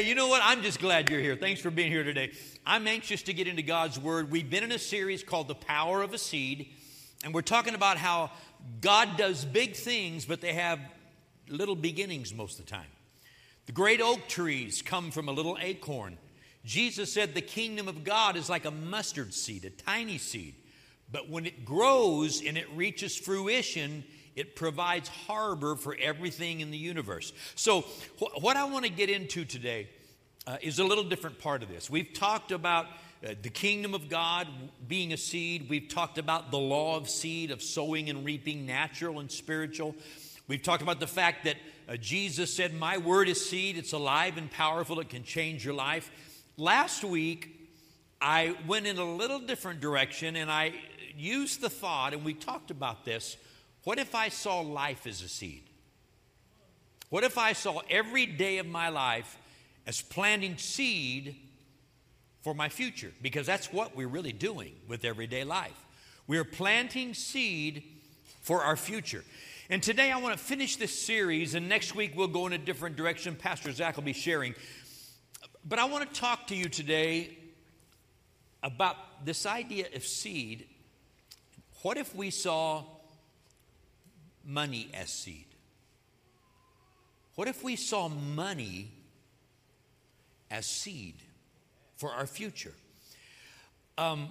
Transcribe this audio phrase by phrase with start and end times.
[0.00, 0.40] Hey, you know what?
[0.42, 1.36] I'm just glad you're here.
[1.36, 2.32] Thanks for being here today.
[2.64, 4.30] I'm anxious to get into God's Word.
[4.30, 6.70] We've been in a series called The Power of a Seed,
[7.22, 8.30] and we're talking about how
[8.80, 10.80] God does big things, but they have
[11.50, 12.86] little beginnings most of the time.
[13.66, 16.16] The great oak trees come from a little acorn.
[16.64, 20.54] Jesus said the kingdom of God is like a mustard seed, a tiny seed.
[21.12, 26.78] But when it grows and it reaches fruition, it provides harbor for everything in the
[26.78, 27.34] universe.
[27.54, 27.82] So,
[28.18, 29.88] wh- what I want to get into today
[30.46, 31.90] uh, is a little different part of this.
[31.90, 32.86] We've talked about
[33.24, 34.48] uh, the kingdom of God
[34.88, 35.68] being a seed.
[35.68, 39.94] We've talked about the law of seed, of sowing and reaping, natural and spiritual.
[40.48, 41.56] We've talked about the fact that
[41.88, 45.74] uh, Jesus said, My word is seed, it's alive and powerful, it can change your
[45.74, 46.10] life.
[46.56, 47.68] Last week,
[48.20, 50.74] I went in a little different direction and I
[51.16, 53.36] used the thought, and we talked about this
[53.84, 55.64] what if I saw life as a seed?
[57.08, 59.38] What if I saw every day of my life
[59.90, 61.34] as planting seed
[62.42, 63.10] for my future?
[63.20, 65.84] Because that's what we're really doing with everyday life.
[66.28, 67.82] We're planting seed
[68.40, 69.24] for our future.
[69.68, 72.58] And today I want to finish this series, and next week we'll go in a
[72.58, 73.34] different direction.
[73.34, 74.54] Pastor Zach will be sharing.
[75.68, 77.36] But I want to talk to you today
[78.62, 80.68] about this idea of seed.
[81.82, 82.84] What if we saw
[84.44, 85.46] money as seed?
[87.34, 88.92] What if we saw money
[90.50, 91.16] as seed
[91.96, 92.74] for our future?
[93.98, 94.28] Um,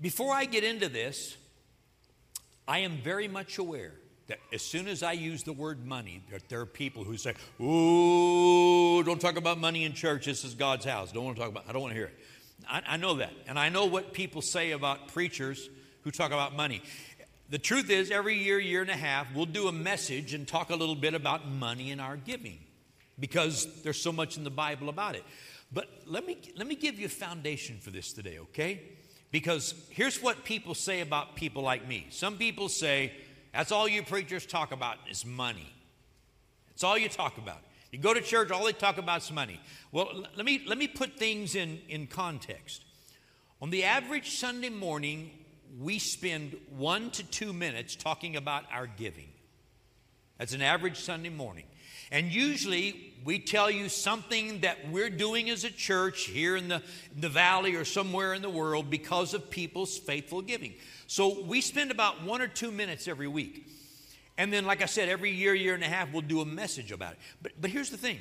[0.00, 1.36] before I get into this,
[2.66, 3.92] I am very much aware
[4.26, 7.34] that as soon as I use the word money, that there are people who say,
[7.60, 10.26] Ooh, don't talk about money in church.
[10.26, 11.12] This is God's house.
[11.12, 12.18] Don't want to talk about I don't want to hear it.
[12.68, 13.32] I, I know that.
[13.46, 15.68] And I know what people say about preachers
[16.02, 16.82] who talk about money.
[17.50, 20.70] The truth is, every year, year and a half, we'll do a message and talk
[20.70, 22.58] a little bit about money and our giving
[23.18, 25.24] because there's so much in the Bible about it.
[25.72, 28.82] But let me, let me give you a foundation for this today, okay?
[29.30, 32.06] Because here's what people say about people like me.
[32.10, 33.12] Some people say,
[33.52, 35.72] that's all you preachers talk about is money.
[36.68, 37.58] That's all you talk about.
[37.90, 39.60] You go to church, all they talk about is money.
[39.92, 42.84] Well, let me, let me put things in, in context.
[43.62, 45.30] On the average Sunday morning,
[45.80, 49.28] we spend one to two minutes talking about our giving.
[50.38, 51.64] That's an average Sunday morning.
[52.14, 56.80] And usually we tell you something that we're doing as a church here in the,
[57.12, 60.74] in the valley or somewhere in the world because of people's faithful giving.
[61.08, 63.66] So we spend about one or two minutes every week.
[64.38, 66.92] And then, like I said, every year, year and a half, we'll do a message
[66.92, 67.18] about it.
[67.42, 68.20] But, but here's the thing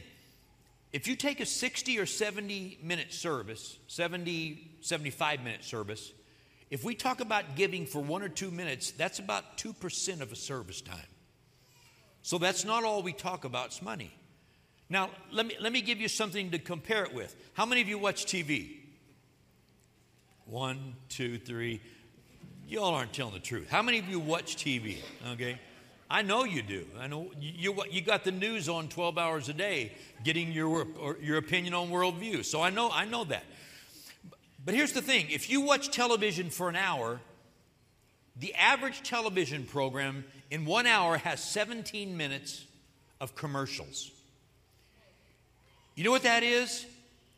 [0.91, 6.13] if you take a 60 or 70 minute service, 70, 75 minute service,
[6.71, 10.35] if we talk about giving for one or two minutes, that's about 2% of a
[10.35, 10.97] service time.
[12.23, 14.11] So that's not all we talk about, it's money.
[14.89, 17.35] Now, let me, let me give you something to compare it with.
[17.53, 18.77] How many of you watch TV?
[20.45, 21.81] One, two, three.
[22.67, 23.69] You all aren't telling the truth.
[23.69, 24.97] How many of you watch TV?
[25.33, 25.59] Okay.
[26.09, 26.85] I know you do.
[26.99, 29.91] I know you, you, you got the news on 12 hours a day,
[30.23, 30.87] getting your,
[31.21, 32.45] your opinion on worldview.
[32.45, 33.43] So I know, I know that.
[34.63, 37.19] But here's the thing if you watch television for an hour,
[38.35, 42.65] the average television program in one hour has 17 minutes
[43.21, 44.11] of commercials.
[45.95, 46.85] You know what that is?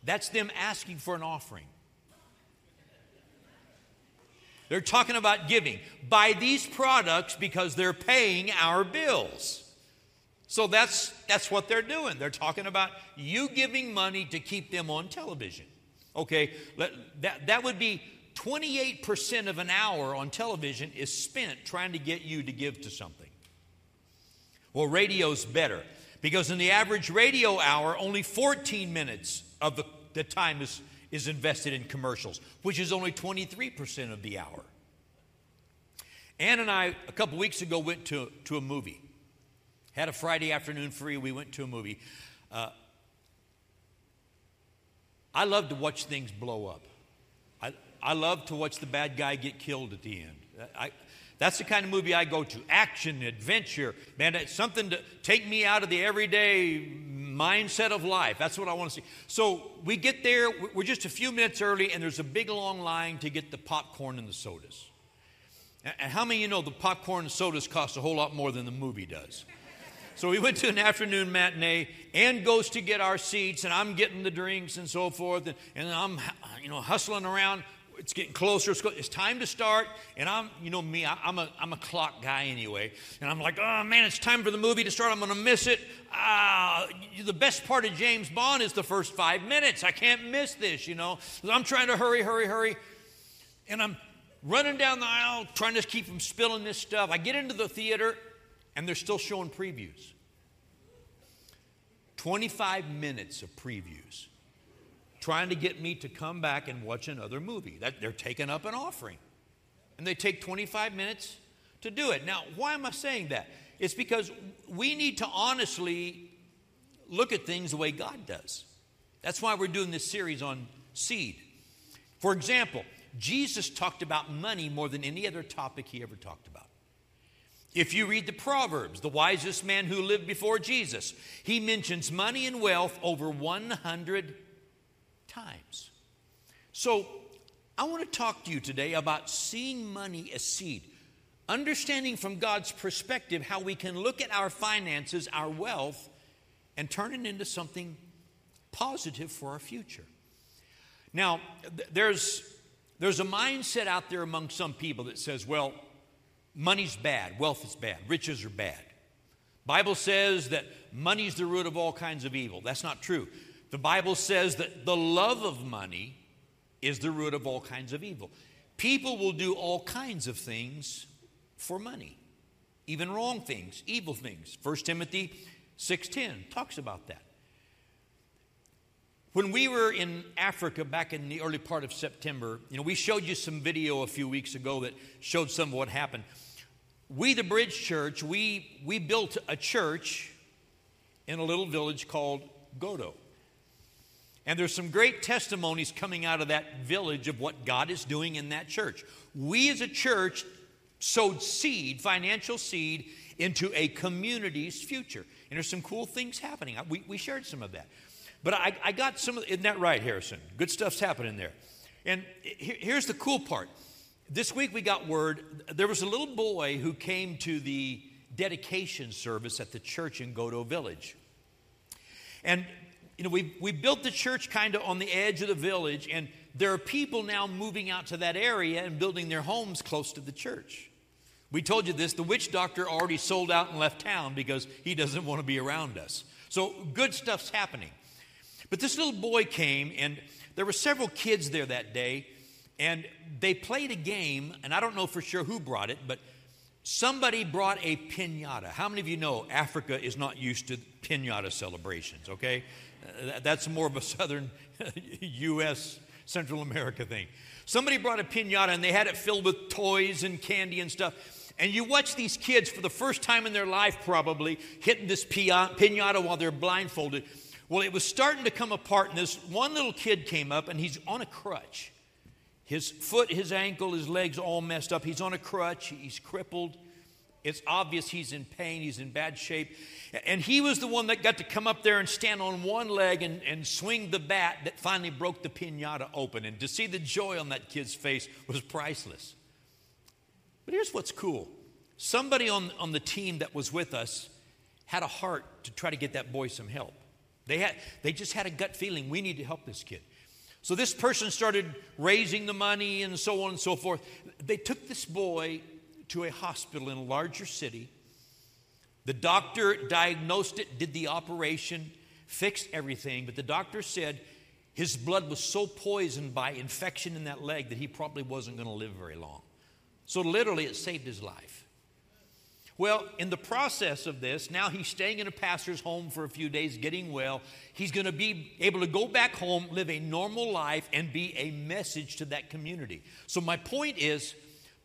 [0.04, 1.66] That's them asking for an offering.
[4.70, 5.80] They're talking about giving.
[6.10, 9.64] Buy these products because they're paying our bills.
[10.48, 12.18] So that's, that's what they're doing.
[12.18, 15.66] They're talking about you giving money to keep them on television.
[16.16, 18.02] Okay, that, that would be
[18.36, 22.90] 28% of an hour on television is spent trying to get you to give to
[22.90, 23.30] something.
[24.74, 25.84] Well, radio's better
[26.22, 31.28] because in the average radio hour, only 14 minutes of the, the time is, is
[31.28, 34.64] invested in commercials, which is only 23% of the hour.
[36.40, 39.02] Ann and I, a couple weeks ago, went to, to a movie.
[39.94, 41.16] Had a Friday afternoon free.
[41.16, 42.00] We went to a movie.
[42.52, 42.70] Uh,
[45.34, 46.82] I love to watch things blow up.
[48.06, 50.70] I, love to watch the bad guy get killed at the end.
[50.78, 50.92] I,
[51.38, 53.94] that's the kind of movie I go to action, adventure.
[54.18, 56.88] Man, it's something to take me out of the everyday
[57.36, 58.38] mindset of life.
[58.38, 59.08] That's what I want to see.
[59.28, 62.80] So we get there, we're just a few minutes early, and there's a big long
[62.80, 64.86] line to get the popcorn and the sodas.
[65.84, 68.52] And how many of you know the popcorn and sodas cost a whole lot more
[68.52, 69.46] than the movie does?
[70.16, 71.90] So we went to an afternoon matinee.
[72.14, 75.56] Ann goes to get our seats, and I'm getting the drinks and so forth, and,
[75.76, 76.20] and I'm
[76.64, 77.64] you know hustling around.
[77.98, 78.72] It's getting closer.
[78.72, 79.88] It's, time to start.
[80.18, 82.92] And I'm, you know me, I, am a, I'm a clock guy anyway.
[83.22, 85.12] And I'm like, oh man, it's time for the movie to start.
[85.12, 85.80] I'm going to miss it.
[86.12, 86.88] Ah,
[87.24, 89.84] the best part of James Bond is the first five minutes.
[89.84, 91.20] I can't miss this, you know.
[91.50, 92.78] I'm trying to hurry, hurry, hurry.
[93.68, 93.98] And I'm
[94.44, 97.10] running down the aisle trying to keep from spilling this stuff.
[97.12, 98.16] I get into the theater
[98.76, 100.12] and they're still showing previews.
[102.18, 104.28] 25 minutes of previews
[105.26, 107.80] trying to get me to come back and watch another movie.
[107.82, 109.18] That they're taking up an offering.
[109.98, 111.38] And they take 25 minutes
[111.82, 112.28] to do it.
[112.28, 113.48] Now, why am I saying that?
[113.80, 114.30] It's because
[114.70, 116.30] we need to honestly
[117.10, 118.66] look at things the way God does.
[119.24, 121.38] That's why we're doing this series on seed.
[122.20, 122.84] For example,
[123.18, 126.68] Jesus talked about money more than any other topic he ever talked about.
[127.74, 132.46] If you read the Proverbs, the wisest man who lived before Jesus, he mentions money
[132.46, 134.36] and wealth over 100
[135.36, 135.90] times.
[136.72, 137.06] So,
[137.78, 140.84] I want to talk to you today about seeing money as seed,
[141.50, 146.10] understanding from God's perspective how we can look at our finances, our wealth,
[146.78, 147.98] and turn it into something
[148.72, 150.06] positive for our future.
[151.12, 151.42] Now,
[151.92, 152.42] there's,
[153.00, 155.74] there's a mindset out there among some people that says, well,
[156.56, 158.80] money's bad, wealth is bad, riches are bad.
[159.66, 162.62] Bible says that money's the root of all kinds of evil.
[162.62, 163.28] That's not true.
[163.76, 166.16] The Bible says that the love of money
[166.82, 168.32] is the root of all kinds of evil.
[168.78, 171.08] People will do all kinds of things
[171.58, 172.18] for money,
[172.88, 174.58] even wrong things, evil things.
[174.64, 175.34] 1 Timothy
[175.76, 177.22] 6:10 talks about that.
[179.34, 182.96] When we were in Africa back in the early part of September, you know, we
[182.96, 186.24] showed you some video a few weeks ago that showed some of what happened.
[187.10, 190.32] We, the Bridge Church, we, we built a church
[191.28, 192.50] in a little village called
[192.80, 193.16] Godo.
[194.46, 198.36] And there's some great testimonies coming out of that village of what God is doing
[198.36, 199.04] in that church.
[199.34, 200.46] We as a church
[201.00, 203.06] sowed seed, financial seed,
[203.38, 205.26] into a community's future.
[205.50, 206.78] And there's some cool things happening.
[206.90, 207.88] We, we shared some of that.
[208.44, 210.40] But I, I got some of, isn't that right, Harrison?
[210.58, 211.52] Good stuff's happening there.
[212.06, 213.70] And here's the cool part.
[214.30, 218.02] This week we got word there was a little boy who came to the
[218.36, 221.16] dedication service at the church in Godo Village.
[222.44, 222.66] And
[223.18, 226.10] you know, we we built the church kind of on the edge of the village,
[226.12, 230.14] and there are people now moving out to that area and building their homes close
[230.14, 230.90] to the church.
[231.52, 234.96] We told you this the witch doctor already sold out and left town because he
[234.96, 236.24] doesn't want to be around us.
[236.50, 237.92] So good stuff's happening.
[238.70, 240.20] But this little boy came, and
[240.56, 242.28] there were several kids there that day,
[242.80, 243.06] and
[243.40, 246.20] they played a game, and I don't know for sure who brought it, but
[246.84, 248.68] somebody brought a pinata.
[248.68, 252.64] How many of you know Africa is not used to pinata celebrations, okay?
[253.44, 254.52] That's more of a southern
[255.20, 256.00] U.S.
[256.26, 257.28] Central America thing.
[257.66, 261.14] Somebody brought a pinata and they had it filled with toys and candy and stuff.
[261.58, 265.24] And you watch these kids for the first time in their life, probably, hitting this
[265.24, 267.24] pinata while they're blindfolded.
[267.70, 270.80] Well, it was starting to come apart, and this one little kid came up and
[270.80, 271.92] he's on a crutch.
[272.66, 275.06] His foot, his ankle, his legs all messed up.
[275.06, 276.78] He's on a crutch, he's crippled.
[277.46, 279.78] It's obvious he's in pain, he's in bad shape.
[280.26, 282.90] And he was the one that got to come up there and stand on one
[282.90, 286.44] leg and, and swing the bat that finally broke the pinata open.
[286.44, 289.36] And to see the joy on that kid's face was priceless.
[290.66, 291.48] But here's what's cool
[291.98, 294.28] somebody on, on the team that was with us
[294.86, 296.94] had a heart to try to get that boy some help.
[297.46, 300.02] They, had, they just had a gut feeling we need to help this kid.
[300.64, 304.02] So this person started raising the money and so on and so forth.
[304.44, 305.62] They took this boy
[306.10, 307.90] to a hospital in a larger city.
[309.06, 311.92] The doctor diagnosed it, did the operation,
[312.28, 314.20] fixed everything, but the doctor said
[314.74, 318.68] his blood was so poisoned by infection in that leg that he probably wasn't going
[318.68, 319.42] to live very long.
[320.06, 321.66] So, literally, it saved his life.
[322.78, 326.30] Well, in the process of this, now he's staying in a pastor's home for a
[326.30, 327.42] few days, getting well.
[327.74, 331.34] He's going to be able to go back home, live a normal life, and be
[331.38, 333.02] a message to that community.
[333.28, 334.36] So, my point is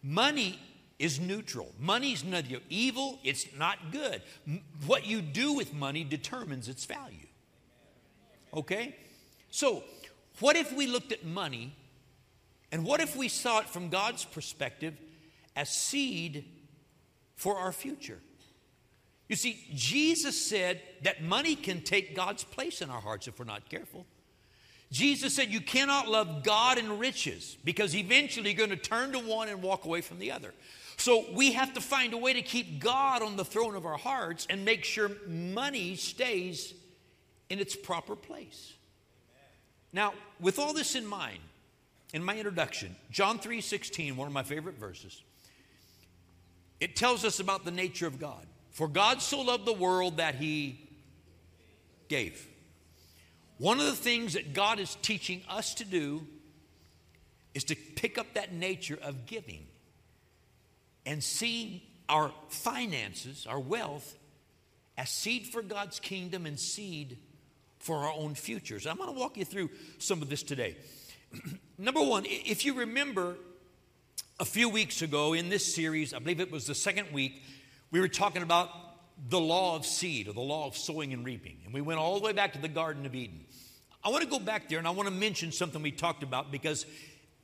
[0.03, 0.59] money
[1.01, 1.73] is neutral.
[1.81, 4.21] Money's neither evil, it's not good.
[4.87, 7.27] What you do with money determines its value.
[8.53, 8.95] Okay?
[9.51, 9.83] So,
[10.41, 11.75] what if we looked at money
[12.71, 14.95] and what if we saw it from God's perspective
[15.57, 16.45] as seed
[17.35, 18.21] for our future?
[19.29, 23.47] You see, Jesus said that money can take God's place in our hearts if we're
[23.47, 24.05] not careful.
[24.93, 29.19] Jesus said you cannot love God and riches because eventually you're going to turn to
[29.21, 30.53] one and walk away from the other.
[31.01, 33.97] So we have to find a way to keep God on the throne of our
[33.97, 36.75] hearts and make sure money stays
[37.49, 38.75] in its proper place.
[39.95, 41.39] Now, with all this in mind,
[42.13, 45.23] in my introduction, John 3 16, one of my favorite verses.
[46.81, 48.47] It tells us about the nature of God.
[48.69, 50.87] For God so loved the world that he
[52.09, 52.47] gave.
[53.57, 56.27] One of the things that God is teaching us to do
[57.55, 59.67] is to pick up that nature of giving
[61.11, 64.17] and see our finances, our wealth,
[64.97, 67.19] as seed for God's kingdom and seed
[67.81, 68.87] for our own futures.
[68.87, 70.77] I'm going to walk you through some of this today.
[71.79, 73.35] Number one, if you remember
[74.39, 77.43] a few weeks ago in this series, I believe it was the second week,
[77.91, 78.69] we were talking about
[79.29, 81.57] the law of seed or the law of sowing and reaping.
[81.65, 83.47] And we went all the way back to the Garden of Eden.
[84.05, 86.53] I want to go back there and I want to mention something we talked about
[86.53, 86.87] because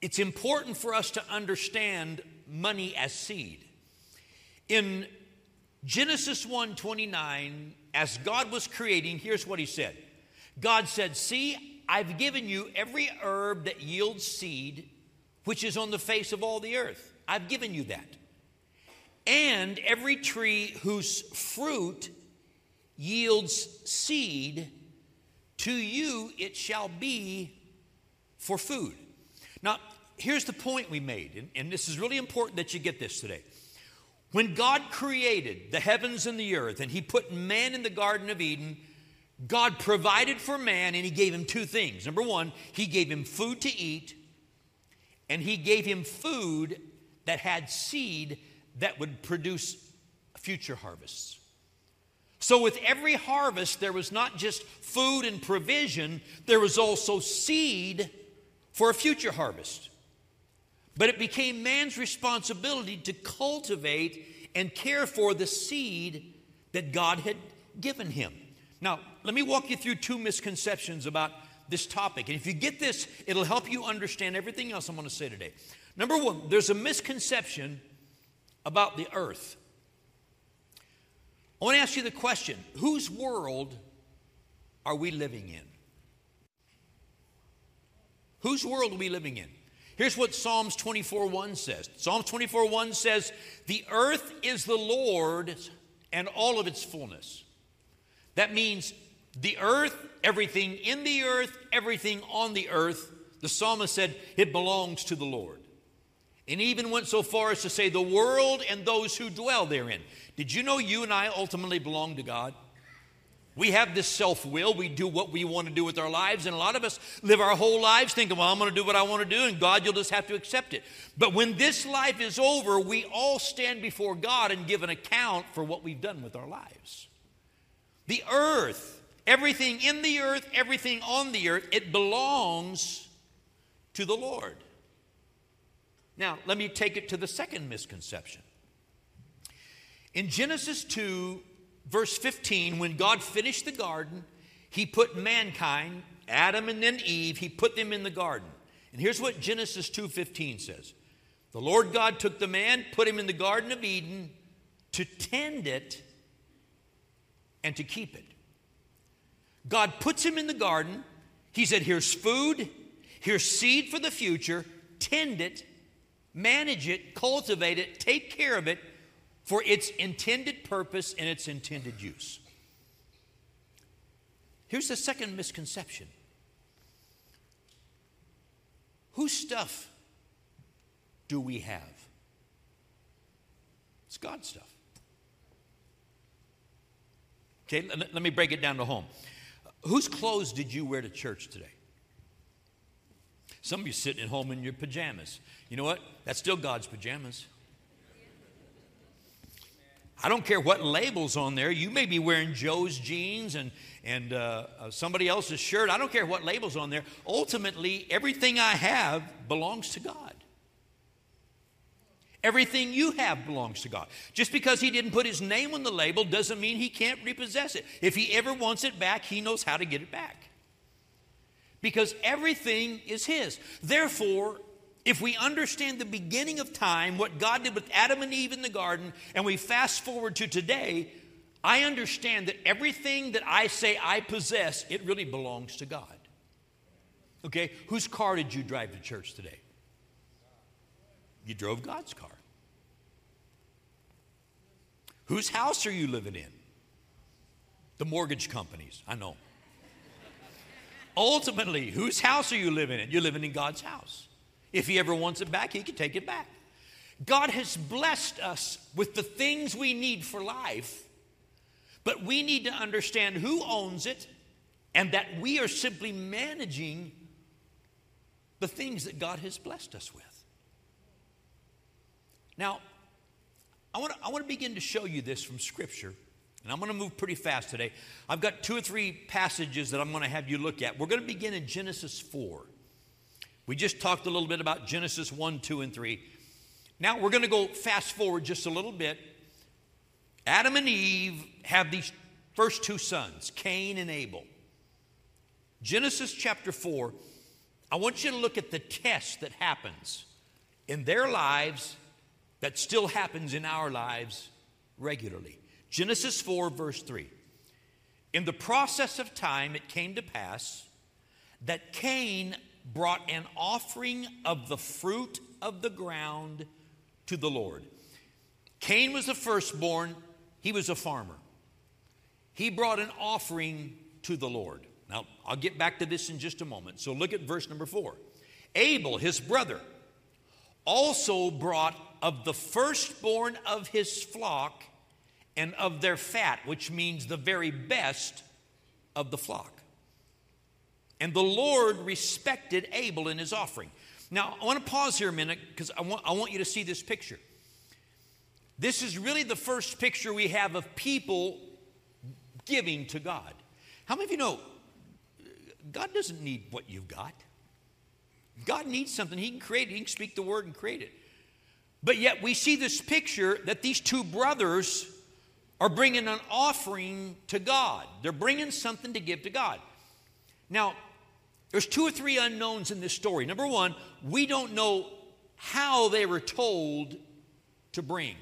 [0.01, 3.65] it's important for us to understand money as seed.
[4.69, 5.07] In
[5.85, 9.97] Genesis 1:29, as God was creating, here's what he said.
[10.61, 14.89] God said, "See, I've given you every herb that yields seed,
[15.45, 17.15] which is on the face of all the earth.
[17.29, 18.17] I've given you that.
[19.27, 22.11] And every tree whose fruit
[22.97, 24.71] yields seed,
[25.59, 27.55] to you it shall be
[28.39, 28.95] for food.
[29.63, 29.79] Now,
[30.17, 33.21] here's the point we made, and, and, this is really important that you get this
[33.21, 33.43] today.
[34.33, 38.31] When God created the heavens and the earth, and He put man in the Garden
[38.31, 38.77] of Eden,
[39.47, 42.07] God provided for man, and He gave him two things.
[42.07, 44.15] Number one, He gave him food to eat,
[45.29, 46.81] and He gave him food
[47.27, 48.39] that had seed
[48.79, 49.77] that would produce
[50.39, 51.39] future harvests.
[52.39, 58.11] So, with every harvest, there was not just food and provision, there was also seed
[58.73, 59.91] for a future harvest.
[60.97, 66.35] But it became man's responsibility to cultivate and care for the seed
[66.73, 67.37] that God had
[67.81, 68.33] given him.
[68.81, 71.33] Now, let me walk you through two misconceptions about
[71.69, 72.29] this topic.
[72.29, 75.29] And if you get this, it'll help you understand everything else I'm going to say
[75.29, 75.53] today.
[75.97, 77.81] Number one, there's a misconception
[78.65, 79.57] about the earth.
[81.61, 83.75] I want to ask you the question whose world
[84.85, 85.63] are we living in?
[88.41, 89.49] Whose world are we living in?
[89.97, 93.33] Here's what Psalms 24 1 says Psalms 24 1 says,
[93.67, 95.71] The earth is the Lord's
[96.13, 97.45] and all of its fullness.
[98.37, 98.93] That means
[99.41, 105.05] the earth, everything in the earth, everything on the earth, the psalmist said, it belongs
[105.05, 105.61] to the Lord.
[106.49, 110.01] And even went so far as to say, the world and those who dwell therein.
[110.37, 112.55] Did you know you and I ultimately belong to God?
[113.57, 114.75] We have this self will.
[114.75, 116.45] We do what we want to do with our lives.
[116.45, 118.85] And a lot of us live our whole lives thinking, well, I'm going to do
[118.85, 120.85] what I want to do, and God, you'll just have to accept it.
[121.17, 125.47] But when this life is over, we all stand before God and give an account
[125.55, 127.09] for what we've done with our lives.
[128.07, 133.09] The earth, everything in the earth, everything on the earth, it belongs
[133.95, 134.57] to the Lord.
[136.19, 138.43] Now, let me take it to the second misconception.
[140.13, 141.41] In Genesis 2,
[141.91, 144.25] verse 15, when God finished the garden,
[144.71, 148.49] he put mankind, Adam and then Eve, he put them in the garden.
[148.93, 150.95] And here's what Genesis 2:15 says.
[151.53, 154.31] The Lord God took the man, put him in the garden of Eden
[154.93, 156.03] to tend it
[157.63, 158.25] and to keep it.
[159.69, 161.05] God puts him in the garden.
[161.53, 162.69] He said, Here's food,
[163.21, 164.65] here's seed for the future,
[164.99, 165.65] tend it,
[166.35, 168.79] manage it, cultivate it, take care of it
[169.47, 172.41] for its intended purpose and its intended use.
[174.69, 176.09] Here's the second misconception
[179.13, 179.89] Whose stuff
[181.29, 182.07] do we have?
[184.09, 184.71] It's God's stuff.
[187.67, 189.07] Okay, let me break it down to home.
[189.83, 191.73] Whose clothes did you wear to church today?
[193.63, 195.41] Some of you sitting at home in your pajamas.
[195.69, 195.99] You know what?
[196.25, 197.47] That's still God's pajamas.
[200.23, 201.71] I don't care what label's on there.
[201.71, 203.71] You may be wearing Joe's jeans and,
[204.03, 205.91] and uh, uh, somebody else's shirt.
[205.91, 207.03] I don't care what label's on there.
[207.27, 210.33] Ultimately, everything I have belongs to God.
[212.43, 214.07] Everything you have belongs to God.
[214.33, 217.75] Just because He didn't put His name on the label doesn't mean He can't repossess
[217.75, 217.85] it.
[218.01, 220.49] If He ever wants it back, He knows how to get it back.
[221.83, 223.59] Because everything is His.
[223.83, 224.61] Therefore,
[225.07, 228.61] if we understand the beginning of time, what God did with Adam and Eve in
[228.61, 231.13] the garden, and we fast forward to today,
[231.63, 236.05] I understand that everything that I say I possess, it really belongs to God.
[237.45, 239.61] Okay, whose car did you drive to church today?
[241.47, 242.29] You drove God's car.
[245.27, 246.51] Whose house are you living in?
[247.99, 249.37] The mortgage companies, I know.
[251.17, 253.13] Ultimately, whose house are you living in?
[253.13, 254.27] You're living in God's house.
[254.73, 256.49] If he ever wants it back, he can take it back.
[257.25, 261.05] God has blessed us with the things we need for life,
[262.05, 264.27] but we need to understand who owns it
[264.95, 267.13] and that we are simply managing
[268.61, 270.25] the things that God has blessed us with.
[272.59, 272.81] Now,
[273.95, 276.13] I want to, I want to begin to show you this from Scripture,
[276.63, 277.93] and I'm going to move pretty fast today.
[278.29, 280.99] I've got two or three passages that I'm going to have you look at.
[280.99, 282.63] We're going to begin in Genesis 4.
[283.67, 286.23] We just talked a little bit about Genesis 1, 2, and 3.
[287.01, 289.19] Now we're going to go fast forward just a little bit.
[290.47, 292.13] Adam and Eve have these
[292.55, 294.45] first two sons, Cain and Abel.
[295.83, 297.13] Genesis chapter 4,
[297.91, 300.25] I want you to look at the test that happens
[300.87, 301.97] in their lives
[302.61, 304.49] that still happens in our lives
[304.99, 305.59] regularly.
[305.91, 307.29] Genesis 4, verse 3.
[308.33, 310.85] In the process of time, it came to pass
[311.65, 312.57] that Cain
[312.93, 316.67] brought an offering of the fruit of the ground
[317.27, 317.85] to the Lord.
[318.81, 320.15] Cain was the firstborn,
[320.61, 321.37] he was a farmer.
[322.55, 324.87] He brought an offering to the Lord.
[325.09, 327.01] Now, I'll get back to this in just a moment.
[327.01, 328.17] So look at verse number four.
[328.75, 329.81] Abel, his brother,
[330.85, 334.85] also brought of the firstborn of his flock
[335.57, 338.43] and of their fat, which means the very best
[339.15, 339.76] of the flock.
[341.21, 343.91] And the Lord respected Abel in his offering.
[344.31, 346.65] Now, I want to pause here a minute because I want, I want you to
[346.65, 347.39] see this picture.
[348.79, 351.59] This is really the first picture we have of people
[352.67, 353.55] giving to God.
[354.05, 354.61] How many of you know
[355.93, 357.33] God doesn't need what you've got?
[358.65, 359.39] God needs something.
[359.39, 361.13] He can create it, He can speak the word and create it.
[362.03, 365.07] But yet we see this picture that these two brothers
[365.81, 368.07] are bringing an offering to God.
[368.23, 369.81] They're bringing something to give to God.
[370.71, 370.95] Now,
[371.71, 373.47] there's two or three unknowns in this story.
[373.47, 375.07] Number one, we don't know
[375.57, 377.17] how they were told
[377.93, 378.37] to bring.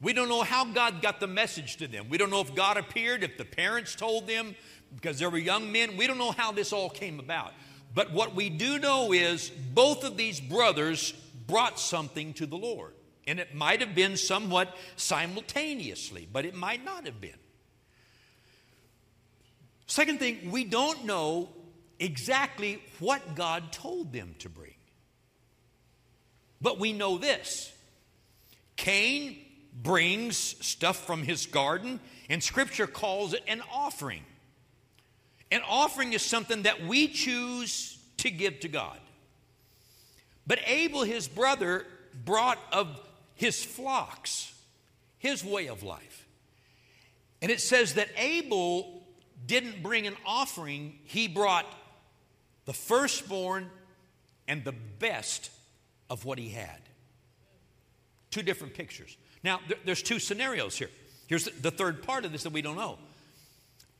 [0.00, 2.08] We don't know how God got the message to them.
[2.08, 4.54] We don't know if God appeared, if the parents told them
[4.94, 5.96] because they were young men.
[5.96, 7.52] We don't know how this all came about.
[7.94, 11.12] But what we do know is both of these brothers
[11.46, 12.94] brought something to the Lord.
[13.26, 17.39] And it might have been somewhat simultaneously, but it might not have been.
[19.90, 21.48] Second thing, we don't know
[21.98, 24.76] exactly what God told them to bring.
[26.60, 27.72] But we know this
[28.76, 29.36] Cain
[29.82, 31.98] brings stuff from his garden,
[32.28, 34.22] and Scripture calls it an offering.
[35.50, 39.00] An offering is something that we choose to give to God.
[40.46, 41.84] But Abel, his brother,
[42.24, 42.86] brought of
[43.34, 44.54] his flocks,
[45.18, 46.28] his way of life.
[47.42, 48.99] And it says that Abel
[49.46, 51.66] didn't bring an offering, he brought
[52.66, 53.70] the firstborn
[54.46, 55.50] and the best
[56.08, 56.80] of what he had.
[58.30, 59.16] Two different pictures.
[59.42, 60.90] Now, there's two scenarios here.
[61.26, 62.98] Here's the third part of this that we don't know.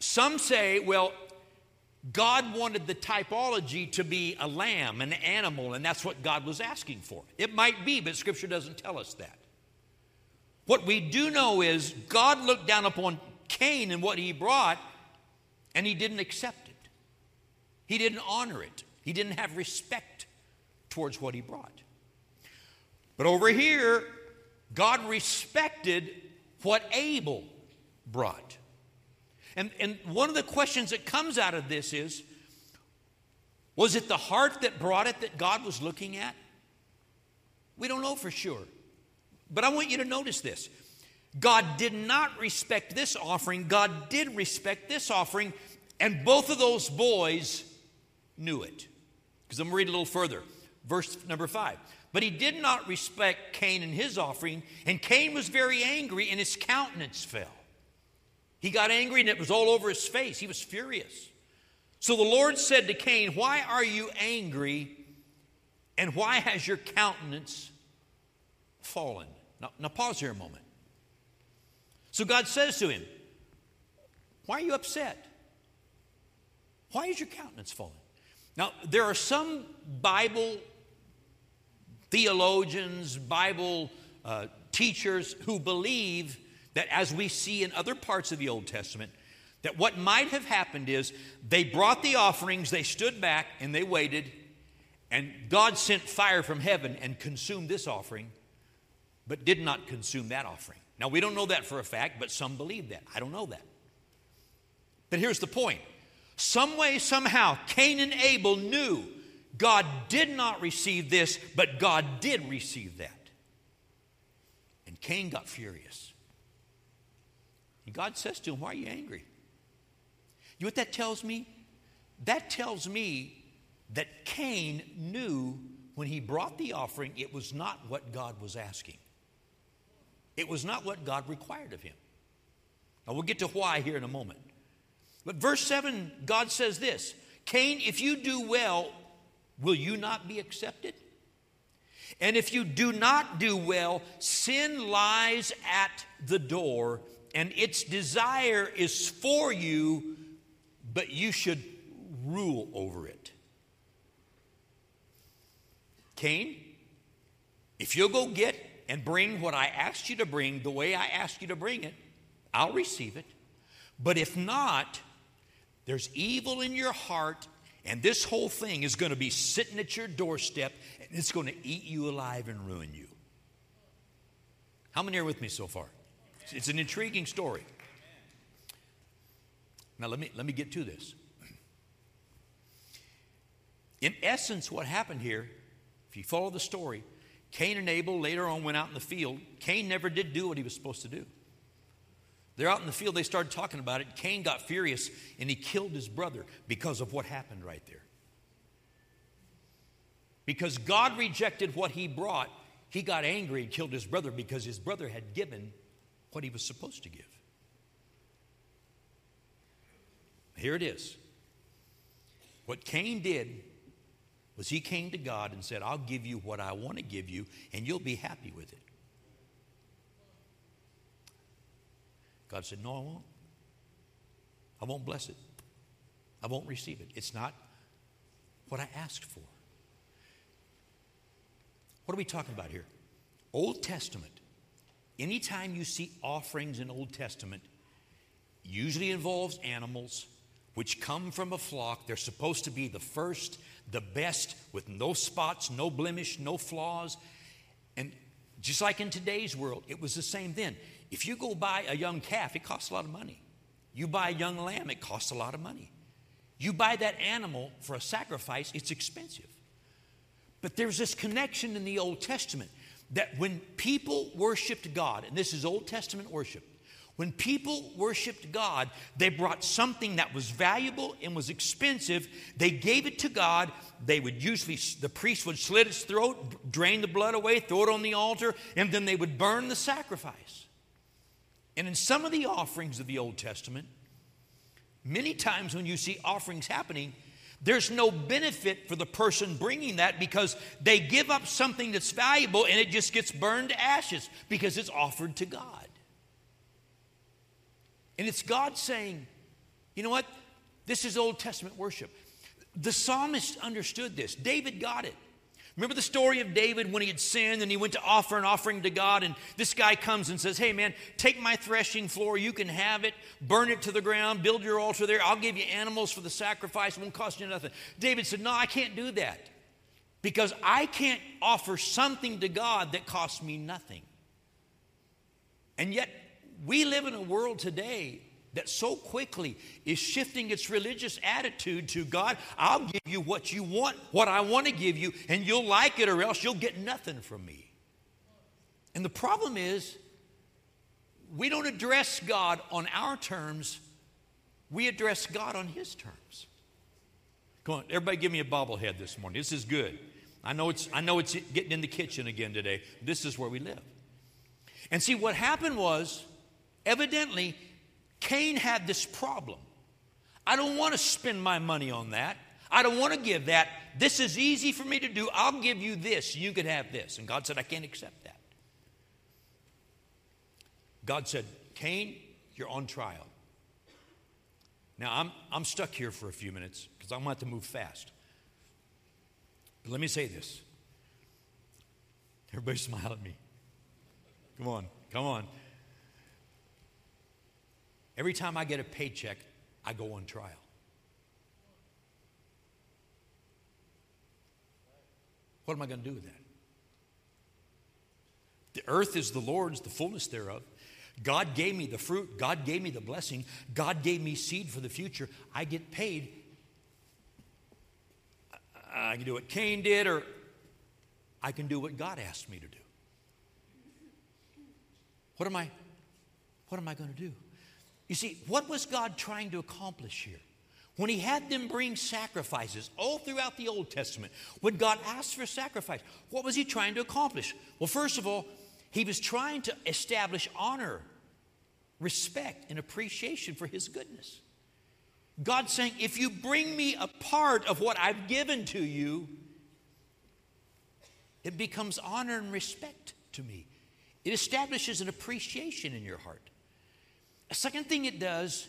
[0.00, 1.12] Some say, well,
[2.12, 6.60] God wanted the typology to be a lamb, an animal, and that's what God was
[6.60, 7.22] asking for.
[7.36, 9.38] It might be, but Scripture doesn't tell us that.
[10.66, 14.78] What we do know is God looked down upon Cain and what he brought,
[15.74, 16.88] and he didn't accept it.
[17.86, 18.84] He didn't honor it.
[19.02, 20.26] He didn't have respect
[20.90, 21.72] towards what he brought.
[23.16, 24.04] But over here,
[24.74, 26.10] God respected
[26.62, 27.44] what Abel
[28.06, 28.56] brought.
[29.56, 32.22] And, and one of the questions that comes out of this is
[33.76, 36.34] was it the heart that brought it that God was looking at?
[37.78, 38.62] We don't know for sure.
[39.50, 40.68] But I want you to notice this
[41.38, 45.52] God did not respect this offering, God did respect this offering,
[46.00, 47.64] and both of those boys
[48.36, 48.88] knew it.
[49.46, 50.42] Because I'm going to read a little further.
[50.86, 51.78] Verse number five.
[52.12, 56.38] But he did not respect Cain and his offering, and Cain was very angry, and
[56.38, 57.46] his countenance fell.
[58.58, 60.38] He got angry, and it was all over his face.
[60.38, 61.28] He was furious.
[62.00, 64.90] So the Lord said to Cain, Why are you angry,
[65.96, 67.70] and why has your countenance
[68.82, 69.28] fallen?
[69.60, 70.62] Now, now pause here a moment.
[72.10, 73.02] So God says to him,
[74.46, 75.26] Why are you upset?
[76.92, 77.92] Why is your countenance fallen?
[78.56, 79.64] Now, there are some
[80.02, 80.56] Bible
[82.10, 83.90] theologians, Bible
[84.24, 86.36] uh, teachers who believe
[86.74, 89.12] that, as we see in other parts of the Old Testament,
[89.62, 91.12] that what might have happened is
[91.48, 94.32] they brought the offerings, they stood back, and they waited,
[95.10, 98.30] and God sent fire from heaven and consumed this offering,
[99.26, 100.79] but did not consume that offering.
[101.00, 103.02] Now, we don't know that for a fact, but some believe that.
[103.14, 103.62] I don't know that.
[105.08, 105.80] But here's the point
[106.36, 109.04] some way, somehow, Cain and Abel knew
[109.56, 113.10] God did not receive this, but God did receive that.
[114.86, 116.12] And Cain got furious.
[117.86, 119.24] And God says to him, Why are you angry?
[120.58, 121.48] You know what that tells me?
[122.26, 123.42] That tells me
[123.94, 125.58] that Cain knew
[125.94, 128.98] when he brought the offering, it was not what God was asking.
[130.40, 131.92] It was not what God required of him.
[133.06, 134.38] Now, we'll get to why here in a moment.
[135.26, 138.90] But verse 7, God says this Cain, if you do well,
[139.60, 140.94] will you not be accepted?
[142.22, 147.02] And if you do not do well, sin lies at the door,
[147.34, 150.16] and its desire is for you,
[150.94, 151.62] but you should
[152.24, 153.30] rule over it.
[156.16, 156.56] Cain,
[157.78, 158.56] if you'll go get
[158.90, 161.84] and bring what I asked you to bring the way I asked you to bring
[161.84, 161.94] it,
[162.52, 163.24] I'll receive it.
[164.02, 165.00] But if not,
[165.86, 167.46] there's evil in your heart,
[167.84, 171.46] and this whole thing is going to be sitting at your doorstep, and it's going
[171.46, 173.06] to eat you alive and ruin you.
[174.90, 175.86] How many are with me so far?
[176.50, 177.64] It's an intriguing story.
[180.00, 181.14] Now, let me, let me get to this.
[184.00, 185.48] In essence, what happened here,
[186.10, 187.04] if you follow the story,
[187.52, 189.38] Cain and Abel later on went out in the field.
[189.58, 191.26] Cain never did do what he was supposed to do.
[192.56, 194.16] They're out in the field, they started talking about it.
[194.16, 198.02] Cain got furious and he killed his brother because of what happened right there.
[200.44, 202.50] Because God rejected what he brought,
[202.88, 205.72] he got angry and killed his brother because his brother had given
[206.32, 207.26] what he was supposed to give.
[210.56, 211.16] Here it is.
[212.66, 213.62] What Cain did
[214.60, 217.30] was he came to God and said, I'll give you what I want to give
[217.30, 218.82] you, and you'll be happy with it.
[222.46, 223.24] God said, No, I won't.
[224.82, 225.36] I won't bless it.
[226.44, 227.08] I won't receive it.
[227.14, 227.54] It's not
[228.68, 229.40] what I asked for.
[232.04, 232.84] What are we talking about here?
[233.54, 234.40] Old Testament.
[235.18, 237.62] Anytime you see offerings in Old Testament,
[238.62, 240.26] usually involves animals
[240.74, 242.06] which come from a flock.
[242.06, 243.58] They're supposed to be the first,
[243.90, 247.16] the best, with no spots, no blemish, no flaws.
[247.96, 248.12] And
[248.60, 250.76] just like in today's world, it was the same then.
[251.10, 253.40] If you go buy a young calf, it costs a lot of money.
[253.94, 255.90] You buy a young lamb, it costs a lot of money.
[256.58, 259.48] You buy that animal for a sacrifice, it's expensive.
[260.60, 262.70] But there's this connection in the Old Testament
[263.12, 266.62] that when people worshiped God, and this is Old Testament worship,
[267.16, 272.26] when people worshiped God, they brought something that was valuable and was expensive.
[272.56, 273.70] They gave it to God.
[274.04, 277.88] They would usually, the priest would slit its throat, drain the blood away, throw it
[277.90, 280.66] on the altar, and then they would burn the sacrifice.
[281.76, 283.86] And in some of the offerings of the Old Testament,
[285.04, 287.12] many times when you see offerings happening,
[287.62, 292.64] there's no benefit for the person bringing that because they give up something that's valuable
[292.64, 295.86] and it just gets burned to ashes because it's offered to God.
[298.20, 299.26] And it's God saying,
[299.94, 300.26] you know what?
[300.84, 302.10] This is Old Testament worship.
[302.76, 304.34] The psalmist understood this.
[304.34, 305.14] David got it.
[305.74, 308.44] Remember the story of David when he had sinned and he went to offer an
[308.44, 312.36] offering to God, and this guy comes and says, Hey man, take my threshing floor,
[312.36, 315.56] you can have it, burn it to the ground, build your altar there, I'll give
[315.56, 317.70] you animals for the sacrifice, it won't cost you nothing.
[317.98, 319.48] David said, No, I can't do that
[320.20, 324.02] because I can't offer something to God that costs me nothing.
[325.78, 326.10] And yet,
[326.64, 328.20] we live in a world today
[328.54, 333.62] that so quickly is shifting its religious attitude to God, I'll give you what you
[333.62, 336.78] want, what I want to give you, and you'll like it or else you'll get
[336.78, 337.70] nothing from me.
[338.94, 339.96] And the problem is,
[341.36, 343.78] we don't address God on our terms,
[344.70, 346.46] we address God on His terms.
[347.64, 349.38] Come on, everybody give me a bobblehead this morning.
[349.38, 349.98] This is good.
[350.42, 352.82] I know it's, I know it's getting in the kitchen again today.
[353.02, 353.80] This is where we live.
[354.90, 356.24] And see, what happened was,
[356.84, 357.56] evidently,
[358.20, 359.58] Cain had this problem.
[360.46, 362.36] I don't want to spend my money on that.
[362.70, 363.68] I don't want to give that.
[363.98, 365.28] This is easy for me to do.
[365.32, 366.36] I'll give you this.
[366.36, 367.18] You could have this.
[367.18, 368.36] And God said, I can't accept that.
[371.04, 372.16] God said, Cain,
[372.54, 373.26] you're on trial.
[374.98, 378.12] Now, I'm, I'm stuck here for a few minutes because I'm about to move fast.
[379.82, 380.60] But let me say this.
[382.52, 383.34] Everybody smile at me.
[384.58, 385.44] Come on, come on.
[388.20, 389.38] Every time I get a paycheck,
[389.82, 390.50] I go on trial.
[395.64, 396.42] What am I going to do with that?
[398.74, 400.60] The earth is the Lord's, the fullness thereof.
[401.22, 402.36] God gave me the fruit.
[402.36, 403.46] God gave me the blessing.
[403.72, 405.30] God gave me seed for the future.
[405.54, 406.28] I get paid.
[408.94, 410.24] I can do what Cain did, or
[411.42, 412.78] I can do what God asked me to do.
[415.38, 415.70] What am I,
[416.68, 417.32] what am I going to do?
[418.10, 420.40] You see, what was God trying to accomplish here?
[420.96, 425.46] When he had them bring sacrifices all throughout the Old Testament, when God asked for
[425.46, 427.54] sacrifice, what was he trying to accomplish?
[427.78, 428.46] Well, first of all,
[428.90, 431.02] he was trying to establish honor,
[432.00, 434.40] respect, and appreciation for his goodness.
[435.40, 439.28] God's saying, if you bring me a part of what I've given to you,
[441.44, 443.68] it becomes honor and respect to me.
[444.24, 446.49] It establishes an appreciation in your heart.
[447.50, 448.68] A second thing it does,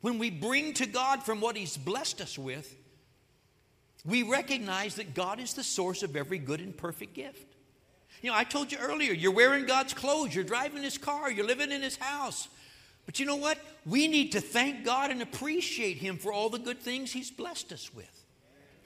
[0.00, 2.74] when we bring to God from what He's blessed us with,
[4.04, 7.54] we recognize that God is the source of every good and perfect gift.
[8.22, 11.46] You know, I told you earlier, you're wearing God's clothes, you're driving His car, you're
[11.46, 12.48] living in His house.
[13.06, 13.58] But you know what?
[13.84, 17.72] We need to thank God and appreciate Him for all the good things He's blessed
[17.72, 18.24] us with.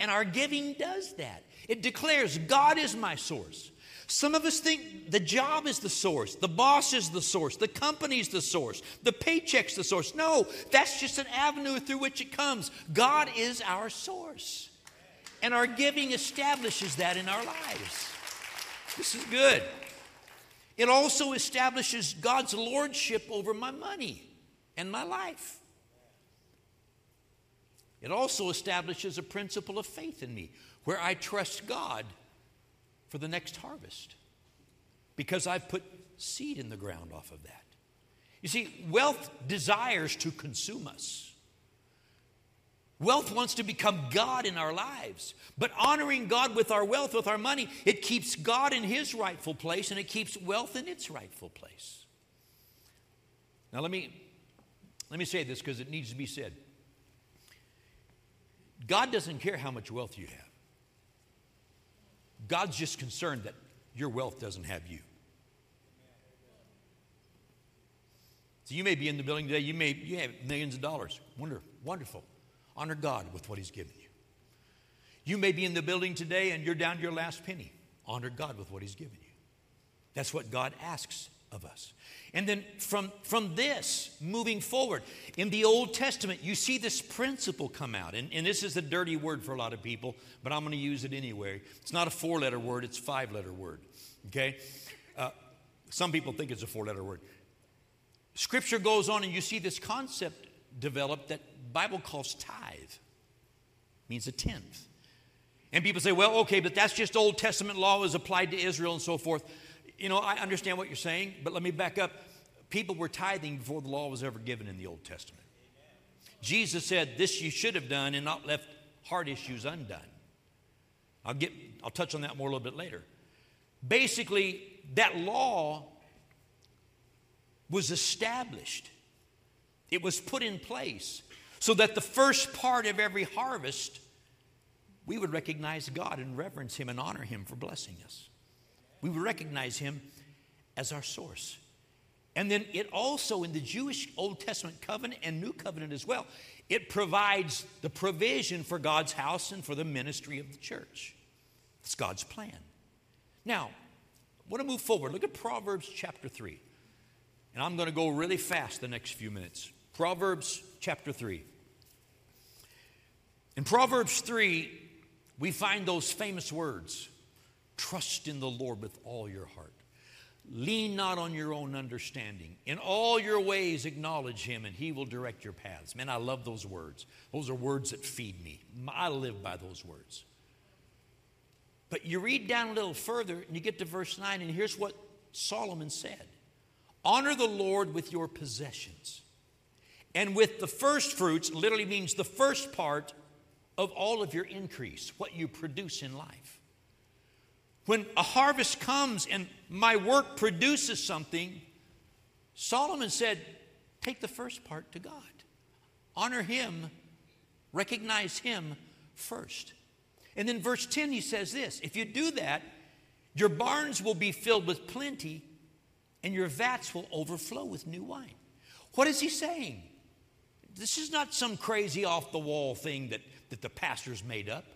[0.00, 1.44] And our giving does that.
[1.68, 3.70] It declares, God is my source.
[4.10, 7.68] Some of us think the job is the source, the boss is the source, the
[7.68, 10.14] company's the source, the paycheck's the source.
[10.14, 12.70] No, that's just an avenue through which it comes.
[12.94, 14.70] God is our source.
[15.42, 18.10] And our giving establishes that in our lives.
[18.96, 19.62] This is good.
[20.78, 24.22] It also establishes God's lordship over my money
[24.76, 25.58] and my life.
[28.00, 30.50] It also establishes a principle of faith in me
[30.84, 32.06] where I trust God
[33.08, 34.14] for the next harvest
[35.16, 35.82] because I've put
[36.16, 37.64] seed in the ground off of that.
[38.42, 41.32] You see, wealth desires to consume us.
[43.00, 45.34] Wealth wants to become God in our lives.
[45.56, 49.54] But honoring God with our wealth, with our money, it keeps God in his rightful
[49.54, 52.06] place and it keeps wealth in its rightful place.
[53.72, 54.12] Now let me
[55.10, 56.52] let me say this because it needs to be said.
[58.86, 60.47] God doesn't care how much wealth you have.
[62.46, 63.54] God's just concerned that
[63.94, 65.00] your wealth doesn't have you.
[68.64, 71.20] So you may be in the building today, you may you have millions of dollars.
[71.38, 72.22] Wonder, wonderful.
[72.76, 74.08] Honor God with what He's given you.
[75.24, 77.72] You may be in the building today and you're down to your last penny.
[78.06, 79.28] Honor God with what He's given you.
[80.14, 81.92] That's what God asks of us.
[82.34, 85.02] And then from, from this, moving forward,
[85.36, 88.14] in the Old Testament, you see this principle come out.
[88.14, 90.72] And, and this is a dirty word for a lot of people, but I'm going
[90.72, 91.62] to use it anyway.
[91.80, 93.80] It's not a four letter word, it's five letter word.
[94.26, 94.56] Okay?
[95.16, 95.30] Uh,
[95.90, 97.20] some people think it's a four letter word.
[98.34, 100.46] Scripture goes on, and you see this concept
[100.78, 101.40] developed that
[101.72, 102.92] Bible calls tithe.
[104.08, 104.86] means a tenth.
[105.72, 108.92] And people say, well, okay, but that's just Old Testament law was applied to Israel
[108.92, 109.42] and so forth
[109.98, 112.12] you know, I understand what you're saying, but let me back up.
[112.70, 115.44] People were tithing before the law was ever given in the Old Testament.
[116.40, 118.68] Jesus said, This you should have done and not left
[119.04, 120.00] heart issues undone.
[121.24, 123.02] I'll get I'll touch on that more a little bit later.
[123.86, 124.62] Basically,
[124.94, 125.86] that law
[127.70, 128.90] was established.
[129.90, 131.22] It was put in place
[131.60, 134.00] so that the first part of every harvest
[135.06, 138.27] we would recognize God and reverence him and honor him for blessing us.
[139.00, 140.00] We would recognize him
[140.76, 141.58] as our source.
[142.36, 146.26] And then it also, in the Jewish Old Testament covenant and New Covenant as well,
[146.68, 151.16] it provides the provision for God's house and for the ministry of the church.
[151.82, 152.56] It's God's plan.
[153.44, 155.12] Now, I want to move forward.
[155.12, 156.60] Look at Proverbs chapter 3.
[157.54, 159.72] And I'm going to go really fast the next few minutes.
[159.94, 161.42] Proverbs chapter 3.
[163.56, 164.70] In Proverbs 3,
[165.40, 167.08] we find those famous words
[167.78, 169.72] Trust in the Lord with all your heart.
[170.50, 172.56] Lean not on your own understanding.
[172.66, 175.94] In all your ways, acknowledge Him, and He will direct your paths.
[175.94, 177.06] Man, I love those words.
[177.32, 178.60] Those are words that feed me.
[178.88, 180.24] I live by those words.
[181.90, 184.78] But you read down a little further, and you get to verse 9, and here's
[184.78, 184.94] what
[185.32, 186.24] Solomon said
[187.04, 189.22] Honor the Lord with your possessions,
[190.14, 193.12] and with the first fruits, literally means the first part
[193.76, 196.57] of all of your increase, what you produce in life.
[197.88, 201.58] When a harvest comes and my work produces something,
[202.54, 203.40] Solomon said,
[204.02, 205.14] Take the first part to God.
[206.14, 206.90] Honor Him,
[207.72, 208.76] recognize Him
[209.14, 209.72] first.
[210.36, 212.60] And then verse 10, he says this If you do that,
[213.34, 215.42] your barns will be filled with plenty,
[216.22, 218.34] and your vats will overflow with new wine.
[218.96, 219.82] What is he saying?
[220.76, 224.66] This is not some crazy off the wall thing that, that the pastor's made up.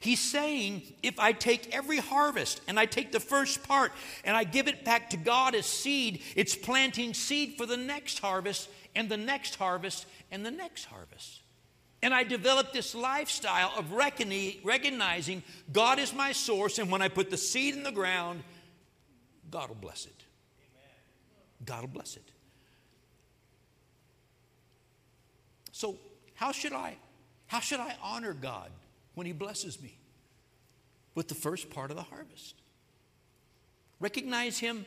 [0.00, 3.92] He's saying, if I take every harvest and I take the first part
[4.24, 8.18] and I give it back to God as seed, it's planting seed for the next
[8.18, 11.40] harvest and the next harvest and the next harvest.
[12.02, 17.30] And I developed this lifestyle of recognizing God is my source, and when I put
[17.30, 18.42] the seed in the ground,
[19.50, 20.24] God will bless it.
[21.64, 22.32] God will bless it.
[25.70, 25.96] So,
[26.34, 26.96] how should I
[27.46, 28.70] how should I honor God
[29.14, 29.98] when he blesses me?
[31.14, 32.54] With the first part of the harvest.
[34.00, 34.86] Recognize him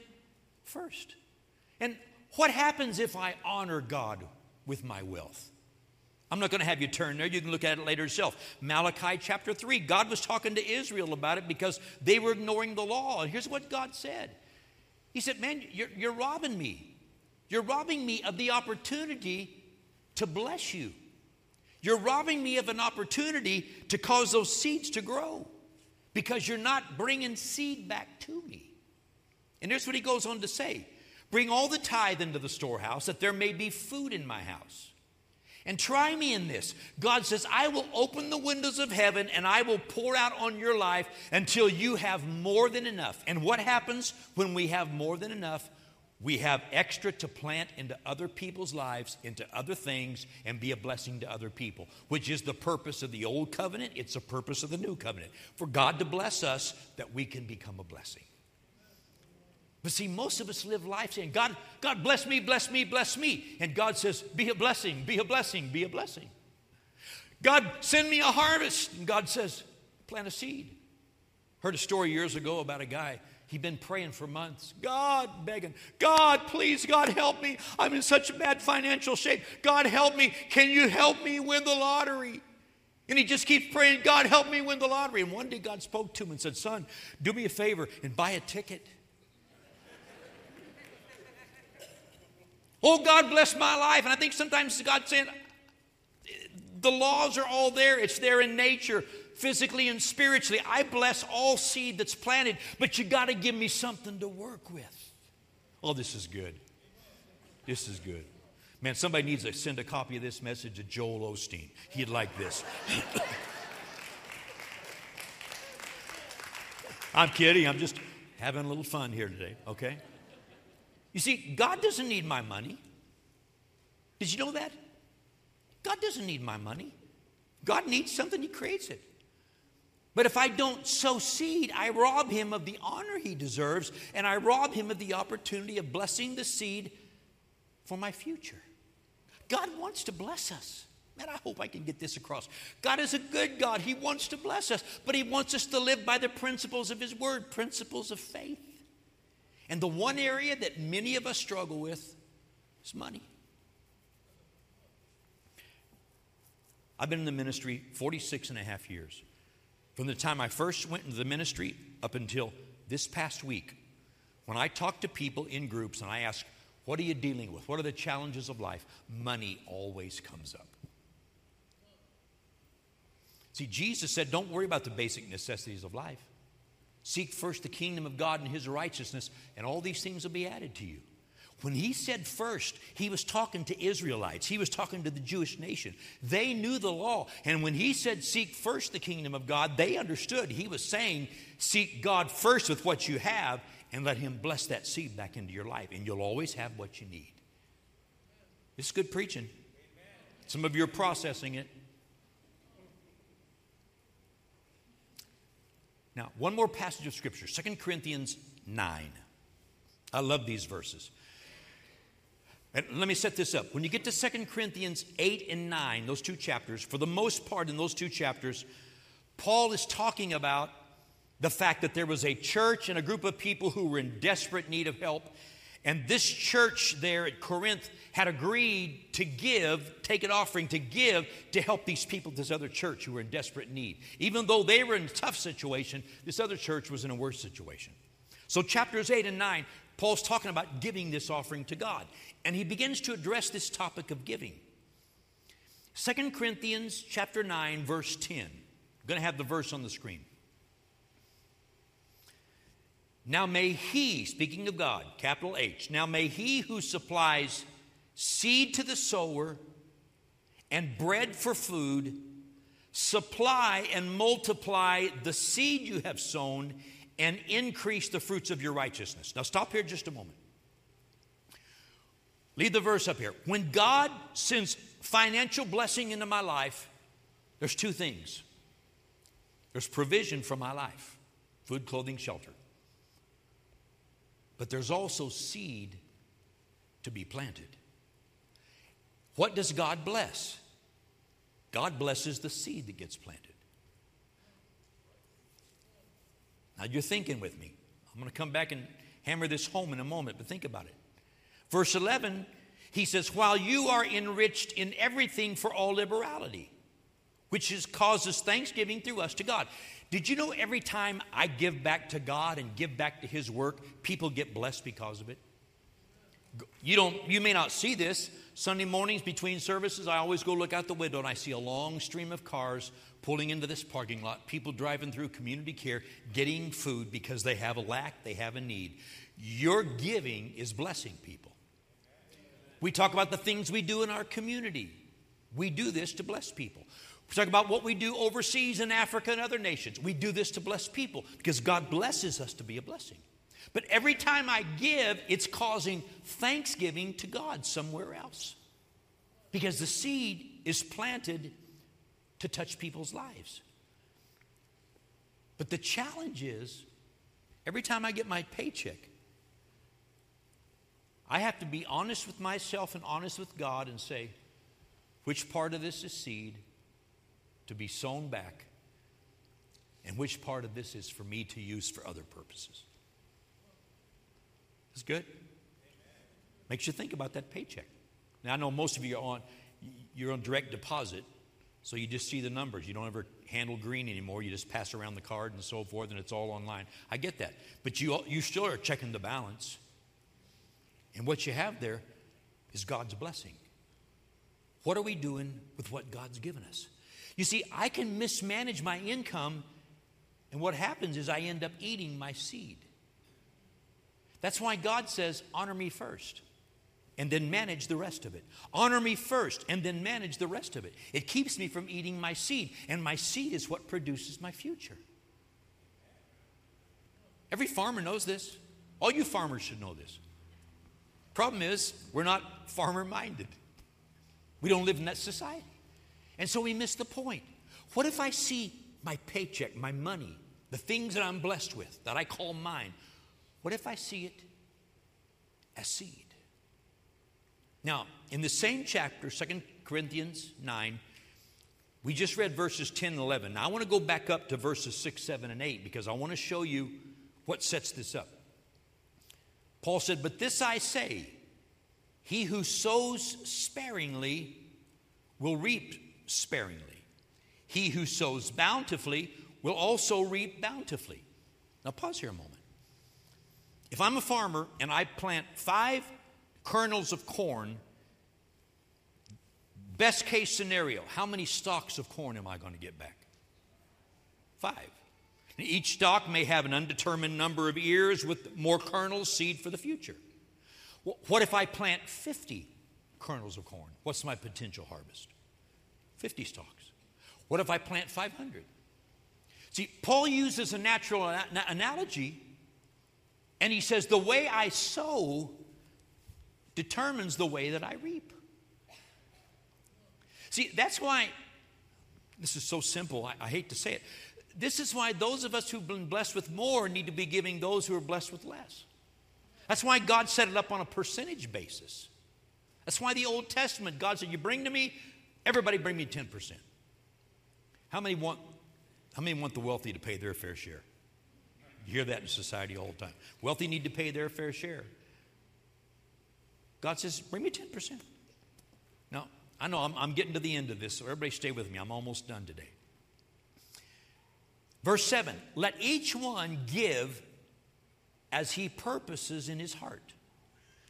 [0.64, 1.16] first.
[1.80, 1.96] And
[2.36, 4.24] what happens if I honor God
[4.66, 5.52] with my wealth?
[6.32, 7.28] I'm not going to have you turn there.
[7.28, 8.36] You can look at it later yourself.
[8.60, 9.80] Malachi chapter 3.
[9.80, 13.22] God was talking to Israel about it because they were ignoring the law.
[13.22, 14.32] And here's what God said
[15.14, 16.98] He said, Man, you're, you're robbing me.
[17.48, 19.64] You're robbing me of the opportunity
[20.16, 20.94] to bless you.
[21.86, 25.48] You're robbing me of an opportunity to cause those seeds to grow
[26.15, 28.71] because you're not bringing seed back to me.
[29.62, 30.88] And here's what he goes on to say
[31.30, 34.89] Bring all the tithe into the storehouse that there may be food in my house.
[35.63, 36.74] And try me in this.
[37.00, 40.58] God says, I will open the windows of heaven and I will pour out on
[40.58, 43.24] your life until you have more than enough.
[43.28, 45.69] And what happens when we have more than enough?
[46.21, 50.78] We have extra to plant into other people's lives, into other things, and be a
[50.78, 53.93] blessing to other people, which is the purpose of the old covenant.
[53.95, 55.32] It's the purpose of the new covenant.
[55.56, 58.23] For God to bless us that we can become a blessing.
[59.84, 63.17] But see, most of us live life saying, God, God bless me, bless me, bless
[63.17, 63.58] me.
[63.60, 66.30] And God says, be a blessing, be a blessing, be a blessing.
[67.43, 68.93] God, send me a harvest.
[68.93, 69.62] And God says,
[70.08, 70.75] plant a seed.
[71.60, 73.19] Heard a story years ago about a guy.
[73.48, 74.74] He'd been praying for months.
[74.82, 77.58] God, begging, God, please, God, help me.
[77.78, 79.44] I'm in such bad financial shape.
[79.62, 80.34] God, help me.
[80.50, 82.42] Can you help me win the lottery?
[83.08, 85.22] And he just keeps praying, God, help me win the lottery.
[85.22, 86.88] And one day God spoke to him and said, Son,
[87.22, 88.88] do me a favor and buy a ticket.
[92.82, 94.04] Oh, God bless my life.
[94.04, 95.28] And I think sometimes God's saying,
[96.82, 99.04] the laws are all there, it's there in nature,
[99.36, 100.62] physically and spiritually.
[100.67, 104.71] I bless all seed that's planted, but you got to give me something to work
[104.71, 105.13] with.
[105.84, 106.56] Oh, this is good.
[107.65, 108.26] This is good.
[108.82, 111.69] Man, somebody needs to send a copy of this message to Joel Osteen.
[111.89, 112.63] He'd like this.
[117.13, 117.67] I'm kidding.
[117.67, 117.95] I'm just
[118.38, 119.98] having a little fun here today, okay?
[121.13, 122.78] You see, God doesn't need my money.
[124.19, 124.71] Did you know that?
[125.82, 126.93] God doesn't need my money.
[127.63, 129.02] God needs something, He creates it.
[130.15, 134.25] But if I don't sow seed, I rob Him of the honor He deserves, and
[134.25, 136.91] I rob Him of the opportunity of blessing the seed
[137.84, 138.62] for my future.
[139.49, 140.86] God wants to bless us.
[141.17, 142.49] Man, I hope I can get this across.
[142.82, 143.82] God is a good God.
[143.82, 146.99] He wants to bless us, but He wants us to live by the principles of
[146.99, 148.60] His Word, principles of faith.
[149.69, 152.15] And the one area that many of us struggle with
[152.84, 153.23] is money.
[156.97, 159.21] I've been in the ministry 46 and a half years.
[159.96, 162.52] From the time I first went into the ministry up until
[162.88, 163.76] this past week,
[164.46, 166.46] when I talk to people in groups and I ask,
[166.84, 167.68] What are you dealing with?
[167.68, 168.86] What are the challenges of life?
[169.10, 170.68] Money always comes up.
[173.54, 176.20] See, Jesus said, Don't worry about the basic necessities of life.
[177.04, 180.48] Seek first the kingdom of God and his righteousness, and all these things will be
[180.48, 180.98] added to you.
[181.65, 184.45] When he said first, he was talking to Israelites.
[184.45, 185.95] He was talking to the Jewish nation.
[186.21, 187.25] They knew the law.
[187.43, 190.51] And when he said, Seek first the kingdom of God, they understood.
[190.51, 194.86] He was saying, Seek God first with what you have and let him bless that
[194.86, 197.34] seed back into your life, and you'll always have what you need.
[198.78, 199.49] It's good preaching.
[200.45, 201.67] Some of you are processing it.
[206.16, 208.38] Now, one more passage of Scripture, 2 Corinthians
[208.68, 209.11] 9.
[210.13, 211.09] I love these verses.
[212.76, 213.73] And let me set this up.
[213.73, 217.45] When you get to 2 Corinthians 8 and 9, those two chapters, for the most
[217.45, 218.65] part in those two chapters,
[219.38, 220.69] Paul is talking about
[221.39, 224.19] the fact that there was a church and a group of people who were in
[224.19, 225.23] desperate need of help,
[225.86, 231.28] and this church there at Corinth had agreed to give, take an offering to give
[231.51, 233.99] to help these people, this other church who were in desperate need.
[234.19, 237.39] Even though they were in a tough situation, this other church was in a worse
[237.39, 237.93] situation.
[238.47, 239.65] So, chapters 8 and 9,
[239.97, 242.05] Paul's talking about giving this offering to God.
[242.46, 244.54] And he begins to address this topic of giving.
[245.96, 248.39] 2 Corinthians chapter 9, verse 10.
[248.39, 248.50] I'm
[249.08, 250.22] going to have the verse on the screen.
[253.26, 257.66] Now may he, speaking of God, capital H, now may he who supplies
[258.14, 259.58] seed to the sower
[260.70, 262.22] and bread for food
[262.91, 266.74] supply and multiply the seed you have sown
[267.20, 269.34] and increase the fruits of your righteousness.
[269.36, 270.38] Now stop here just a moment.
[272.56, 273.34] Leave the verse up here.
[273.45, 276.89] When God sends financial blessing into my life,
[277.60, 278.43] There's two things
[279.72, 281.18] there's provision for my life
[281.66, 282.51] food, clothing, shelter.
[284.58, 285.97] But there's also seed
[287.03, 287.68] to be planted.
[289.36, 290.60] What does God bless?
[291.72, 293.53] God blesses the seed that gets planted.
[296.78, 297.74] Now you're thinking with me.
[298.14, 298.88] I'm going to come back and
[299.24, 300.95] hammer this home in a moment, but think about it.
[301.76, 302.45] Verse 11,
[302.91, 306.71] he says, While you are enriched in everything for all liberality,
[307.49, 309.67] which is, causes thanksgiving through us to God.
[310.09, 313.51] Did you know every time I give back to God and give back to His
[313.51, 315.38] work, people get blessed because of it?
[316.82, 318.30] You don't you may not see this.
[318.53, 321.59] Sunday mornings between services, I always go look out the window and I see a
[321.59, 326.71] long stream of cars pulling into this parking lot, people driving through community care, getting
[326.71, 328.99] food because they have a lack, they have a need.
[329.38, 331.51] Your giving is blessing people.
[332.86, 334.92] We talk about the things we do in our community.
[335.56, 336.84] We do this to bless people.
[337.28, 340.00] We talk about what we do overseas in Africa and other nations.
[340.00, 343.18] We do this to bless people because God blesses us to be a blessing.
[343.74, 348.54] But every time I give, it's causing thanksgiving to God somewhere else.
[349.52, 351.54] Because the seed is planted
[352.38, 353.62] to touch people's lives.
[355.58, 356.84] But the challenge is
[357.66, 359.10] every time I get my paycheck,
[361.30, 364.30] I have to be honest with myself and honest with God and say,
[365.23, 366.55] which part of this is seed
[367.67, 368.65] to be sown back,
[370.05, 372.84] and which part of this is for me to use for other purposes.
[374.95, 375.26] Is good?
[376.69, 377.88] Makes you think about that paycheck.
[378.43, 379.41] Now I know most of you are on
[380.15, 381.23] you're on direct deposit,
[381.84, 382.88] so you just see the numbers.
[382.88, 384.41] You don't ever handle green anymore.
[384.41, 386.86] You just pass around the card and so forth, and it's all online.
[387.11, 387.53] I get that,
[387.84, 389.78] but you you still are checking the balance,
[391.16, 392.01] and what you have there
[392.74, 393.53] is God's blessing.
[394.84, 396.88] What are we doing with what God's given us?
[397.36, 399.63] You see, I can mismanage my income,
[400.51, 402.78] and what happens is I end up eating my seed.
[404.41, 406.41] That's why God says, honor me first
[407.18, 408.43] and then manage the rest of it.
[408.74, 410.93] Honor me first and then manage the rest of it.
[411.13, 414.97] It keeps me from eating my seed, and my seed is what produces my future.
[417.51, 418.57] Every farmer knows this.
[418.99, 420.20] All you farmers should know this.
[421.36, 423.50] Problem is, we're not farmer minded.
[424.62, 425.64] We don't live in that society.
[426.40, 427.44] And so we miss the point.
[427.94, 428.74] What if I see
[429.04, 430.38] my paycheck, my money,
[430.72, 432.94] the things that I'm blessed with, that I call mine,
[433.62, 434.42] what if I see it
[435.76, 436.26] as seed?
[437.84, 441.00] Now, in the same chapter, 2 Corinthians 9,
[442.02, 443.56] we just read verses 10 and 11.
[443.56, 446.14] Now, I want to go back up to verses 6, 7, and 8 because I
[446.14, 446.90] want to show you
[447.46, 448.35] what sets this up.
[449.86, 451.30] Paul said, But this I say,
[452.24, 454.58] he who sows sparingly
[455.38, 457.04] will reap sparingly.
[457.68, 459.32] He who sows bountifully
[459.62, 461.22] will also reap bountifully.
[461.84, 462.56] Now, pause here a moment.
[463.92, 466.04] If I'm a farmer and I plant five
[466.64, 467.78] kernels of corn,
[470.00, 473.18] best case scenario, how many stalks of corn am I going to get back?
[474.58, 474.95] Five.
[475.58, 479.78] Each stalk may have an undetermined number of ears with more kernels, seed for the
[479.78, 480.16] future.
[481.28, 482.68] What if I plant 50
[483.20, 483.91] kernels of corn?
[484.03, 485.30] What's my potential harvest?
[486.18, 486.91] 50 stalks.
[487.47, 488.66] What if I plant 500?
[489.72, 491.32] See, Paul uses a natural
[491.68, 492.41] analogy,
[493.62, 495.51] and he says, The way I sow
[496.76, 498.34] determines the way that I reap.
[500.49, 501.30] See, that's why,
[502.39, 504.01] this is so simple, I, I hate to say it.
[504.58, 507.60] This is why those of us who've been blessed with more need to be giving
[507.60, 508.86] those who are blessed with less.
[509.68, 512.08] That's why God set it up on a percentage basis.
[512.86, 514.93] That's why the Old Testament, God said, You bring to me,
[515.45, 516.53] everybody bring me 10%.
[517.89, 518.39] How many want,
[519.14, 520.82] how many want the wealthy to pay their fair share?
[521.88, 523.14] You hear that in society all the time.
[523.41, 524.84] Wealthy need to pay their fair share.
[526.82, 527.91] God says, bring me 10%.
[529.12, 529.28] Now,
[529.60, 531.80] I know I'm, I'm getting to the end of this, so everybody stay with me.
[531.80, 532.70] I'm almost done today.
[534.86, 537.22] Verse 7 Let each one give
[538.32, 540.14] as he purposes in his heart,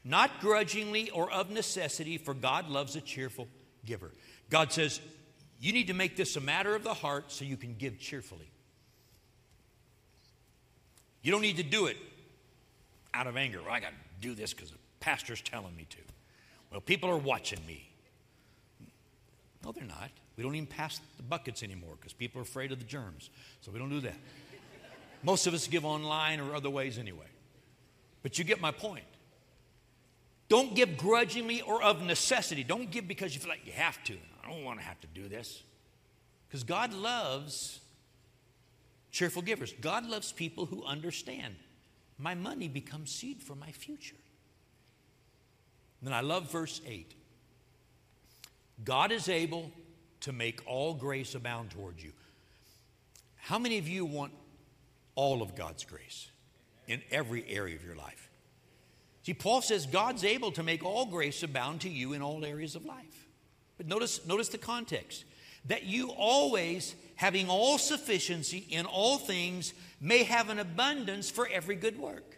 [0.03, 3.47] not grudgingly or of necessity, for God loves a cheerful
[3.85, 4.11] giver.
[4.49, 4.99] God says,
[5.59, 8.51] You need to make this a matter of the heart so you can give cheerfully.
[11.23, 11.97] You don't need to do it
[13.13, 13.61] out of anger.
[13.63, 15.97] Well, I got to do this because the pastor's telling me to.
[16.69, 17.89] Well, people are watching me.
[19.63, 20.11] No, they're not.
[20.37, 23.29] We don't even pass the buckets anymore because people are afraid of the germs.
[23.61, 24.17] So we don't do that.
[25.23, 27.25] Most of us give online or other ways anyway.
[28.21, 29.05] But you get my point.
[30.49, 32.63] Don't give grudgingly or of necessity.
[32.63, 34.17] Don't give because you feel like you have to.
[34.43, 35.63] I don't want to have to do this.
[36.47, 37.79] Because God loves
[39.11, 39.73] cheerful givers.
[39.81, 41.55] God loves people who understand
[42.17, 44.15] my money becomes seed for my future.
[45.99, 47.13] And then I love verse 8.
[48.83, 49.71] God is able
[50.25, 52.11] to make all grace abound towards you.
[53.35, 54.31] How many of you want
[55.13, 56.29] all of God's grace
[56.87, 58.31] in every area of your life?
[59.21, 62.75] See, Paul says God's able to make all grace abound to you in all areas
[62.75, 63.27] of life.
[63.77, 65.25] But notice, notice the context
[65.65, 71.75] that you always, having all sufficiency in all things, may have an abundance for every
[71.75, 72.34] good work.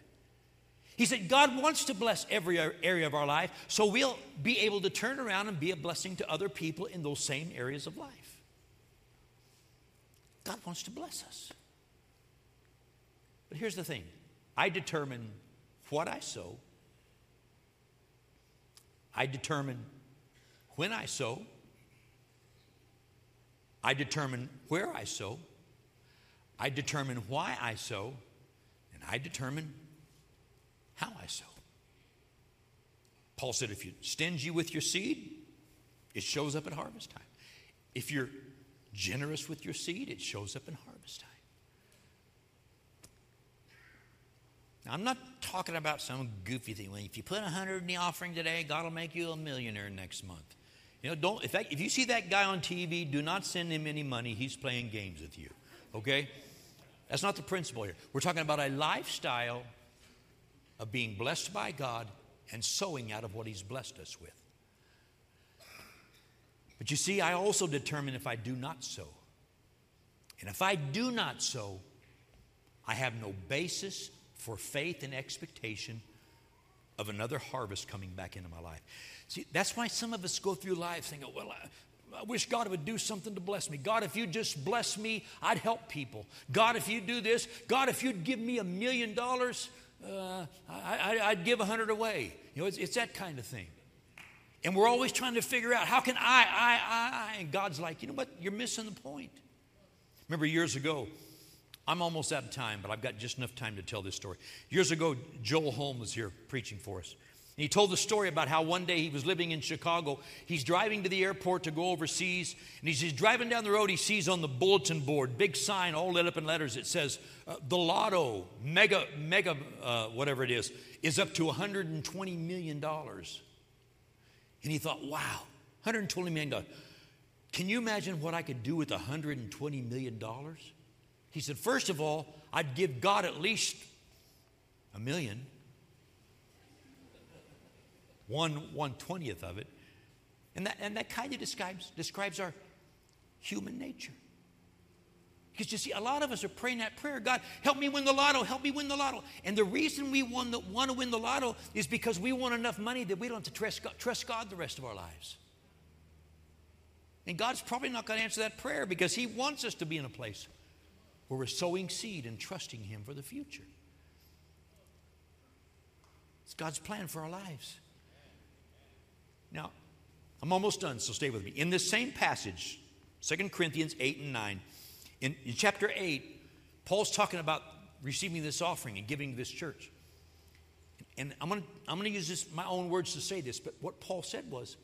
[0.98, 4.80] He said, God wants to bless every area of our life, so we'll be able
[4.80, 7.96] to turn around and be a blessing to other people in those same areas of
[7.96, 8.40] life.
[10.42, 11.52] God wants to bless us.
[13.48, 14.02] But here's the thing.
[14.56, 15.30] I determine
[15.90, 16.56] what I sow,
[19.14, 19.78] I determine
[20.74, 21.42] when I sow,
[23.84, 25.38] I determine where I sow,
[26.58, 28.14] I determine why I sow,
[28.92, 29.72] and I determine
[30.98, 31.44] how I sow.
[33.36, 35.30] Paul said, if you're stingy with your seed,
[36.12, 37.22] it shows up at harvest time.
[37.94, 38.28] If you're
[38.92, 41.30] generous with your seed, it shows up in harvest time.
[44.84, 46.90] Now, I'm not talking about some goofy thing.
[46.90, 49.36] Well, if you put a hundred in the offering today, God will make you a
[49.36, 50.56] millionaire next month.
[51.02, 53.70] You know, don't if, that, if you see that guy on TV, do not send
[53.70, 54.34] him any money.
[54.34, 55.50] He's playing games with you.
[55.94, 56.28] Okay?
[57.08, 57.94] That's not the principle here.
[58.12, 59.62] We're talking about a lifestyle
[60.78, 62.06] of being blessed by God
[62.52, 64.32] and sowing out of what He's blessed us with.
[66.78, 69.08] But you see, I also determine if I do not sow.
[70.40, 71.80] And if I do not sow,
[72.86, 76.00] I have no basis for faith and expectation
[76.98, 78.80] of another harvest coming back into my life.
[79.26, 82.68] See, that's why some of us go through life thinking, well, I, I wish God
[82.68, 83.76] would do something to bless me.
[83.76, 86.26] God, if you just bless me, I'd help people.
[86.50, 89.68] God, if you do this, God, if you'd give me a million dollars,
[90.06, 92.34] uh, I, would give a hundred away.
[92.54, 93.66] You know, it's, it's that kind of thing.
[94.64, 97.40] And we're always trying to figure out how can I, I, I, I.
[97.40, 98.28] And God's like, you know what?
[98.40, 99.30] You're missing the point.
[100.28, 101.06] Remember years ago,
[101.86, 104.36] I'm almost out of time, but I've got just enough time to tell this story.
[104.68, 107.14] Years ago, Joel Holm was here preaching for us.
[107.58, 110.20] And he told the story about how one day he was living in Chicago.
[110.46, 113.90] He's driving to the airport to go overseas, and he's, driving down the road.
[113.90, 116.76] He sees on the bulletin board, big sign, all lit up in letters.
[116.76, 120.70] It says, uh, "The Lotto, mega, mega, uh, whatever it is,
[121.02, 123.40] is up to 120 million dollars."
[124.62, 125.40] And he thought, "Wow,
[125.82, 126.66] 120 million dollars.
[127.50, 130.60] Can you imagine what I could do with 120 million dollars?"
[131.32, 133.74] He said, first of all, I'd give God at least
[134.94, 135.44] a million."
[138.28, 139.66] One one twentieth of it.
[140.54, 142.52] And that, and that kind of describes, describes our
[143.40, 144.12] human nature.
[145.52, 148.04] Because you see, a lot of us are praying that prayer God, help me win
[148.04, 149.24] the lotto, help me win the lotto.
[149.44, 152.54] And the reason we want to, want to win the lotto is because we want
[152.54, 154.94] enough money that we don't have to trust God, trust God the rest of our
[154.94, 155.36] lives.
[157.26, 159.96] And God's probably not going to answer that prayer because He wants us to be
[159.96, 160.46] in a place
[161.26, 163.64] where we're sowing seed and trusting Him for the future.
[166.44, 167.76] It's God's plan for our lives.
[169.52, 169.70] Now,
[170.42, 171.52] I'm almost done, so stay with me.
[171.56, 172.80] In this same passage,
[173.22, 174.60] 2 Corinthians 8 and 9,
[175.20, 177.62] in, in chapter 8, Paul's talking about
[178.02, 179.90] receiving this offering and giving to this church.
[181.16, 183.58] And I'm going to I'm going to use this, my own words to say this,
[183.58, 184.76] but what Paul said was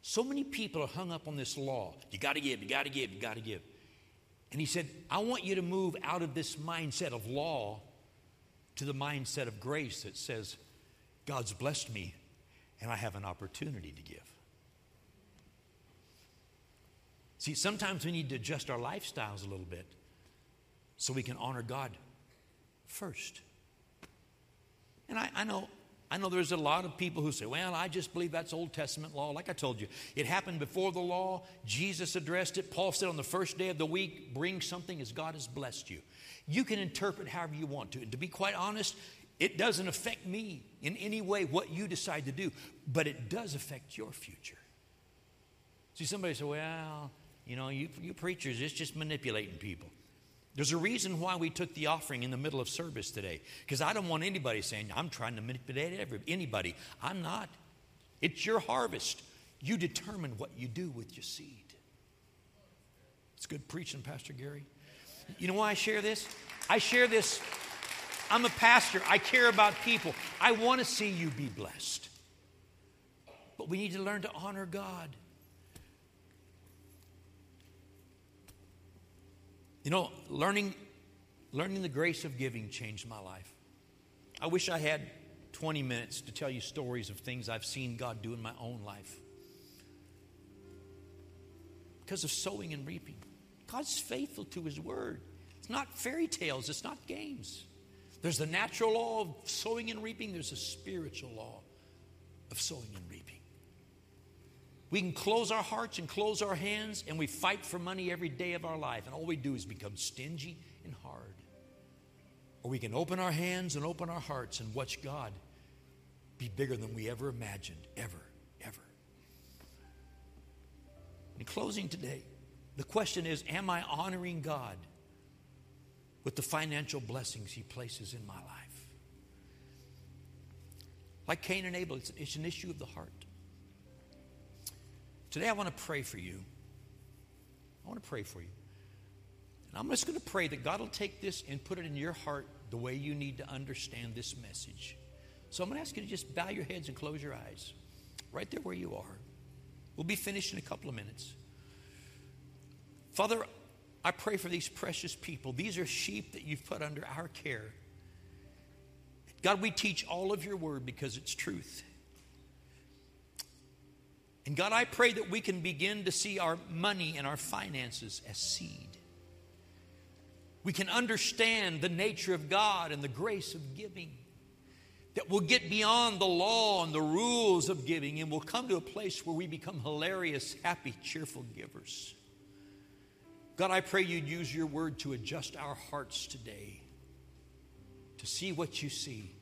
[0.00, 1.94] so many people are hung up on this law.
[2.10, 3.60] You got to give, you got to give, you got to give.
[4.52, 7.80] And he said, I want you to move out of this mindset of law
[8.76, 10.56] to the mindset of grace that says,
[11.26, 12.14] God's blessed me
[12.84, 14.34] and I have an opportunity to give.
[17.38, 19.86] See, sometimes we need to adjust our lifestyles a little bit
[20.98, 21.90] so we can honor God
[22.86, 23.40] first.
[25.08, 25.68] And I, I, know,
[26.10, 28.74] I know there's a lot of people who say, well, I just believe that's Old
[28.74, 29.30] Testament law.
[29.30, 31.44] Like I told you, it happened before the law.
[31.64, 32.70] Jesus addressed it.
[32.70, 35.88] Paul said on the first day of the week, bring something as God has blessed
[35.88, 36.00] you.
[36.46, 38.02] You can interpret however you want to.
[38.02, 38.94] And to be quite honest,
[39.40, 42.50] it doesn't affect me in any way what you decide to do,
[42.86, 44.58] but it does affect your future.
[45.94, 47.10] See, somebody say, well,
[47.46, 49.88] you know, you, you preachers, it's just manipulating people.
[50.54, 53.80] There's a reason why we took the offering in the middle of service today, because
[53.80, 56.76] I don't want anybody saying, I'm trying to manipulate every, anybody.
[57.02, 57.48] I'm not.
[58.22, 59.22] It's your harvest.
[59.60, 61.64] You determine what you do with your seed.
[63.36, 64.64] It's good preaching, Pastor Gary.
[65.38, 66.28] You know why I share this?
[66.70, 67.40] I share this
[68.30, 69.02] I'm a pastor.
[69.08, 70.14] I care about people.
[70.40, 72.08] I want to see you be blessed.
[73.56, 75.08] But we need to learn to honor God.
[79.84, 80.74] You know, learning,
[81.52, 83.52] learning the grace of giving changed my life.
[84.40, 85.02] I wish I had
[85.52, 88.80] 20 minutes to tell you stories of things I've seen God do in my own
[88.84, 89.14] life.
[92.04, 93.16] Because of sowing and reaping.
[93.70, 95.20] God's faithful to His word.
[95.58, 97.64] It's not fairy tales, it's not games.
[98.24, 101.60] There's the natural law of sowing and reaping, there's a spiritual law
[102.50, 103.40] of sowing and reaping.
[104.88, 108.30] We can close our hearts and close our hands, and we fight for money every
[108.30, 110.56] day of our life, and all we do is become stingy
[110.86, 111.34] and hard.
[112.62, 115.30] Or we can open our hands and open our hearts and watch God
[116.38, 118.22] be bigger than we ever imagined, ever,
[118.62, 118.80] ever.
[121.38, 122.24] In closing today,
[122.78, 124.78] the question is Am I honoring God
[126.24, 128.86] with the financial blessings He places in my life?
[131.26, 133.08] Like Cain and Abel, it's, it's an issue of the heart.
[135.30, 136.38] Today, I want to pray for you.
[137.84, 138.48] I want to pray for you.
[139.70, 141.96] And I'm just going to pray that God will take this and put it in
[141.96, 144.96] your heart the way you need to understand this message.
[145.50, 147.72] So I'm going to ask you to just bow your heads and close your eyes
[148.32, 149.18] right there where you are.
[149.96, 151.32] We'll be finished in a couple of minutes.
[153.12, 153.44] Father,
[154.04, 155.52] I pray for these precious people.
[155.52, 157.72] These are sheep that you've put under our care.
[159.42, 161.82] God, we teach all of your word because it's truth.
[164.46, 168.20] And God, I pray that we can begin to see our money and our finances
[168.28, 168.98] as seed.
[170.64, 174.10] We can understand the nature of God and the grace of giving.
[175.14, 178.76] That we'll get beyond the law and the rules of giving and we'll come to
[178.76, 182.14] a place where we become hilarious, happy, cheerful givers.
[183.56, 186.80] God, I pray you'd use your word to adjust our hearts today,
[188.18, 189.34] to see what you see,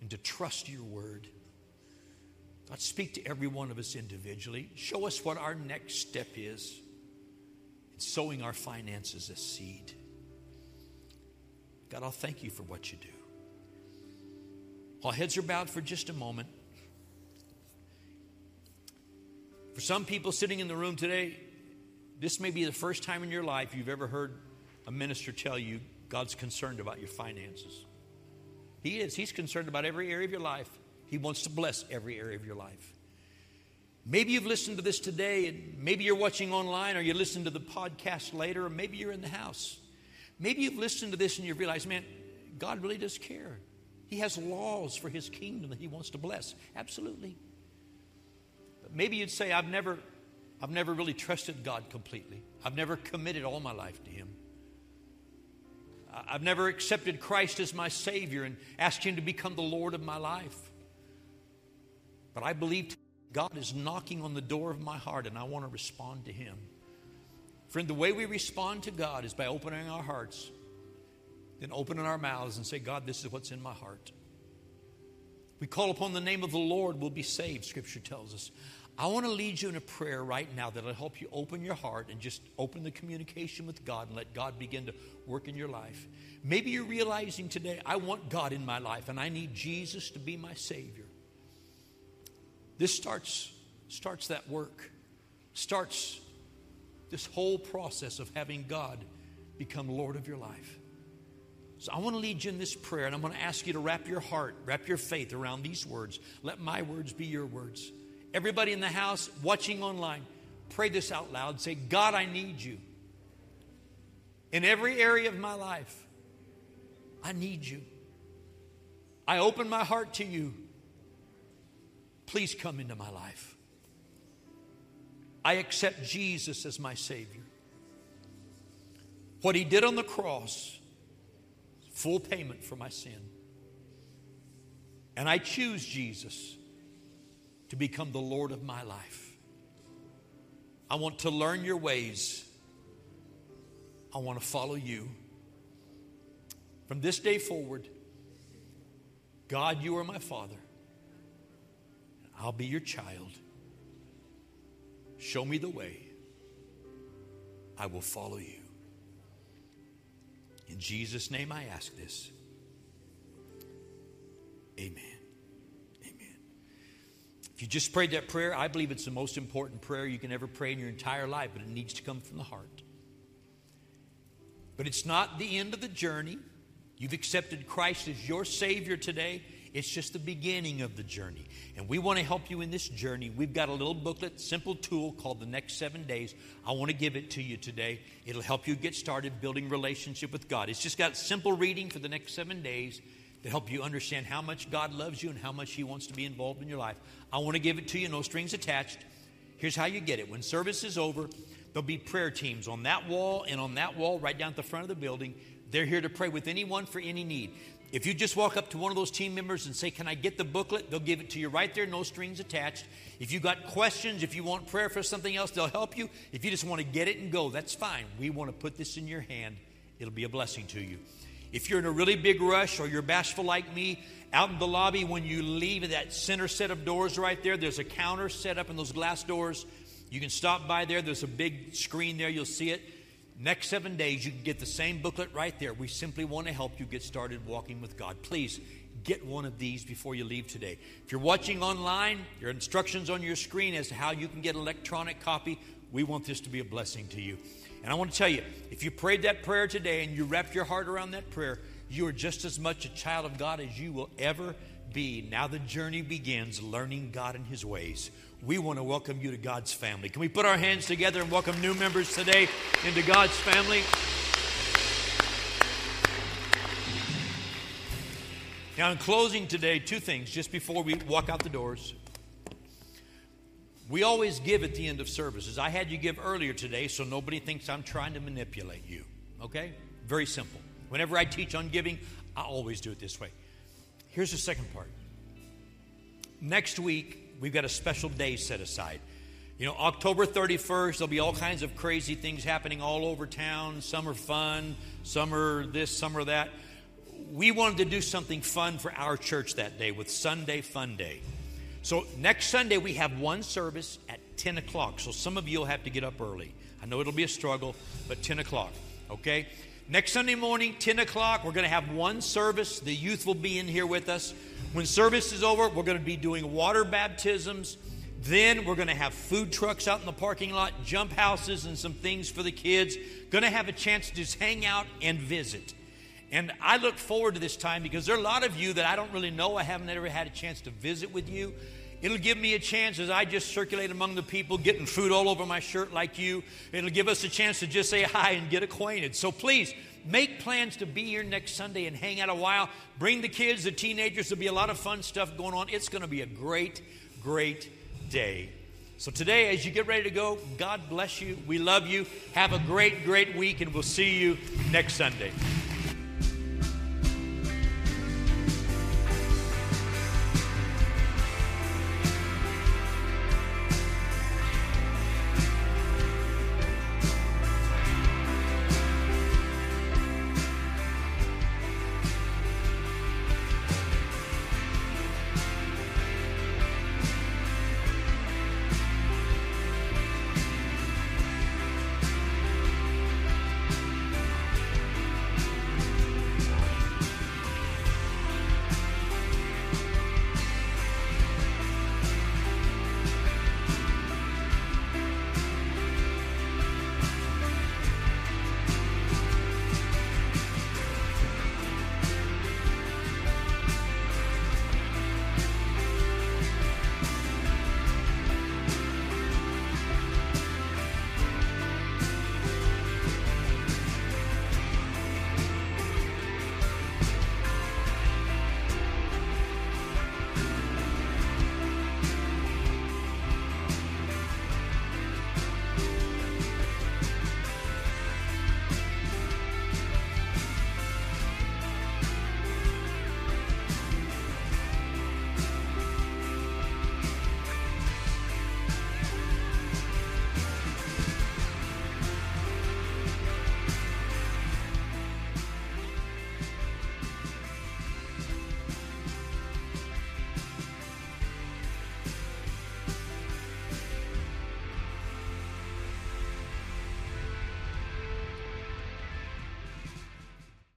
[0.00, 1.28] and to trust your word.
[2.68, 4.70] God, speak to every one of us individually.
[4.74, 6.76] Show us what our next step is
[7.94, 9.92] in sowing our finances as seed.
[11.88, 13.08] God, I'll thank you for what you do.
[15.02, 16.48] While heads are bowed for just a moment,
[19.74, 21.38] for some people sitting in the room today,
[22.20, 24.32] this may be the first time in your life you've ever heard
[24.86, 27.84] a minister tell you God's concerned about your finances.
[28.82, 29.14] He is.
[29.14, 30.70] He's concerned about every area of your life.
[31.08, 32.94] He wants to bless every area of your life.
[34.04, 37.50] Maybe you've listened to this today, and maybe you're watching online, or you listen to
[37.50, 39.78] the podcast later, or maybe you're in the house.
[40.38, 42.04] Maybe you've listened to this and you've realized, man,
[42.58, 43.58] God really does care.
[44.06, 46.54] He has laws for His kingdom that He wants to bless.
[46.76, 47.36] Absolutely.
[48.82, 49.98] But maybe you'd say, I've never
[50.62, 52.42] I've never really trusted God completely.
[52.64, 54.28] I've never committed all my life to Him.
[56.28, 60.02] I've never accepted Christ as my Savior and asked Him to become the Lord of
[60.02, 60.56] my life.
[62.32, 62.96] But I believe
[63.32, 66.32] God is knocking on the door of my heart and I want to respond to
[66.32, 66.56] Him.
[67.68, 70.50] Friend, the way we respond to God is by opening our hearts,
[71.60, 74.12] then opening our mouths and say, God, this is what's in my heart.
[75.60, 78.50] We call upon the name of the Lord, we'll be saved, Scripture tells us.
[78.98, 81.74] I want to lead you in a prayer right now that'll help you open your
[81.74, 84.94] heart and just open the communication with God and let God begin to
[85.26, 86.06] work in your life.
[86.42, 90.18] Maybe you're realizing today, I want God in my life and I need Jesus to
[90.18, 91.04] be my Savior.
[92.78, 93.52] This starts,
[93.88, 94.90] starts that work,
[95.52, 96.18] starts
[97.10, 98.98] this whole process of having God
[99.58, 100.78] become Lord of your life.
[101.78, 103.74] So I want to lead you in this prayer and I'm going to ask you
[103.74, 106.18] to wrap your heart, wrap your faith around these words.
[106.42, 107.92] Let my words be your words.
[108.36, 110.20] Everybody in the house, watching online,
[110.68, 111.58] pray this out loud.
[111.58, 112.76] Say, God, I need you.
[114.52, 116.04] In every area of my life,
[117.24, 117.80] I need you.
[119.26, 120.52] I open my heart to you.
[122.26, 123.56] Please come into my life.
[125.42, 127.40] I accept Jesus as my Savior.
[129.40, 130.78] What He did on the cross,
[131.90, 133.30] full payment for my sin.
[135.16, 136.55] And I choose Jesus
[137.70, 139.30] to become the Lord of my life.
[140.90, 142.44] I want to learn your ways.
[144.14, 145.08] I want to follow you.
[146.86, 147.88] From this day forward,
[149.48, 150.56] God, you are my Father.
[152.38, 153.30] I'll be your child.
[155.18, 155.98] Show me the way.
[157.78, 158.60] I will follow you.
[160.68, 162.30] In Jesus' name I ask this.
[164.78, 165.15] Amen.
[167.56, 170.30] If you just prayed that prayer, I believe it's the most important prayer you can
[170.30, 172.82] ever pray in your entire life, but it needs to come from the heart.
[174.76, 176.36] But it's not the end of the journey.
[176.98, 179.42] You've accepted Christ as your Savior today.
[179.72, 181.46] It's just the beginning of the journey.
[181.78, 183.30] And we want to help you in this journey.
[183.30, 186.34] We've got a little booklet, simple tool called The Next Seven Days.
[186.66, 188.02] I want to give it to you today.
[188.26, 190.68] It'll help you get started building relationship with God.
[190.68, 193.00] It's just got simple reading for the next seven days
[193.42, 196.14] to help you understand how much God loves you and how much He wants to
[196.14, 196.96] be involved in your life.
[197.32, 198.98] I want to give it to you, no strings attached.
[199.58, 200.30] Here's how you get it.
[200.30, 201.28] When service is over,
[201.72, 204.62] there'll be prayer teams on that wall and on that wall right down at the
[204.62, 205.34] front of the building.
[205.70, 207.52] They're here to pray with anyone for any need.
[207.92, 210.14] If you just walk up to one of those team members and say, Can I
[210.14, 210.90] get the booklet?
[210.90, 212.84] They'll give it to you right there, no strings attached.
[213.20, 216.10] If you've got questions, if you want prayer for something else, they'll help you.
[216.32, 218.04] If you just want to get it and go, that's fine.
[218.18, 219.56] We want to put this in your hand,
[219.98, 220.98] it'll be a blessing to you.
[221.52, 224.66] If you're in a really big rush or you're bashful like me, out in the
[224.66, 228.58] lobby, when you leave that center set of doors right there, there's a counter set
[228.58, 229.64] up in those glass doors.
[230.10, 231.02] You can stop by there.
[231.02, 232.28] There's a big screen there.
[232.28, 232.82] You'll see it.
[233.38, 235.74] Next seven days, you can get the same booklet right there.
[235.74, 238.22] We simply want to help you get started walking with God.
[238.22, 238.60] Please
[239.04, 240.78] get one of these before you leave today.
[241.04, 244.54] If you're watching online, your instructions on your screen as to how you can get
[244.54, 245.58] electronic copy.
[245.92, 247.38] We want this to be a blessing to you.
[247.86, 250.56] And I want to tell you, if you prayed that prayer today and you wrapped
[250.56, 253.78] your heart around that prayer, you are just as much a child of God as
[253.78, 254.56] you will ever
[254.92, 255.24] be.
[255.30, 258.10] Now the journey begins learning God and His ways.
[258.44, 260.08] We want to welcome you to God's family.
[260.08, 262.48] Can we put our hands together and welcome new members today
[262.84, 263.82] into God's family?
[268.76, 271.94] Now, in closing today, two things just before we walk out the doors.
[273.88, 275.58] We always give at the end of services.
[275.58, 279.04] I had you give earlier today so nobody thinks I'm trying to manipulate you.
[279.40, 279.72] Okay?
[280.06, 280.60] Very simple.
[280.88, 281.98] Whenever I teach on giving,
[282.36, 283.30] I always do it this way.
[284.08, 284.88] Here's the second part.
[286.40, 289.00] Next week, we've got a special day set aside.
[289.58, 293.80] You know, October 31st, there'll be all kinds of crazy things happening all over town.
[293.80, 296.50] Some are fun, some are this, some are that.
[297.32, 301.20] We wanted to do something fun for our church that day with Sunday Fun Day.
[301.86, 304.98] So next Sunday, we have one service at 10 o'clock.
[304.98, 306.52] So some of you will have to get up early.
[306.82, 307.76] I know it'll be a struggle,
[308.08, 308.72] but 10 o'clock,
[309.08, 309.46] okay?
[309.88, 312.80] Next Sunday morning, 10 o'clock, we're going to have one service.
[312.80, 314.34] The youth will be in here with us.
[314.72, 317.76] When service is over, we're going to be doing water baptisms.
[318.20, 321.78] Then we're going to have food trucks out in the parking lot, jump houses, and
[321.78, 322.96] some things for the kids.
[323.30, 325.72] Going to have a chance to just hang out and visit.
[326.32, 328.84] And I look forward to this time because there are a lot of you that
[328.84, 329.56] I don't really know.
[329.56, 331.54] I haven't ever had a chance to visit with you.
[332.02, 335.28] It'll give me a chance as I just circulate among the people, getting food all
[335.28, 336.42] over my shirt like you.
[336.72, 339.16] It'll give us a chance to just say hi and get acquainted.
[339.16, 339.72] So please
[340.04, 342.68] make plans to be here next Sunday and hang out a while.
[342.98, 344.28] Bring the kids, the teenagers.
[344.28, 345.68] There'll be a lot of fun stuff going on.
[345.68, 346.82] It's going to be a great,
[347.22, 347.70] great
[348.10, 348.50] day.
[348.98, 351.36] So today, as you get ready to go, God bless you.
[351.46, 352.06] We love you.
[352.34, 354.38] Have a great, great week, and we'll see you
[354.70, 355.32] next Sunday.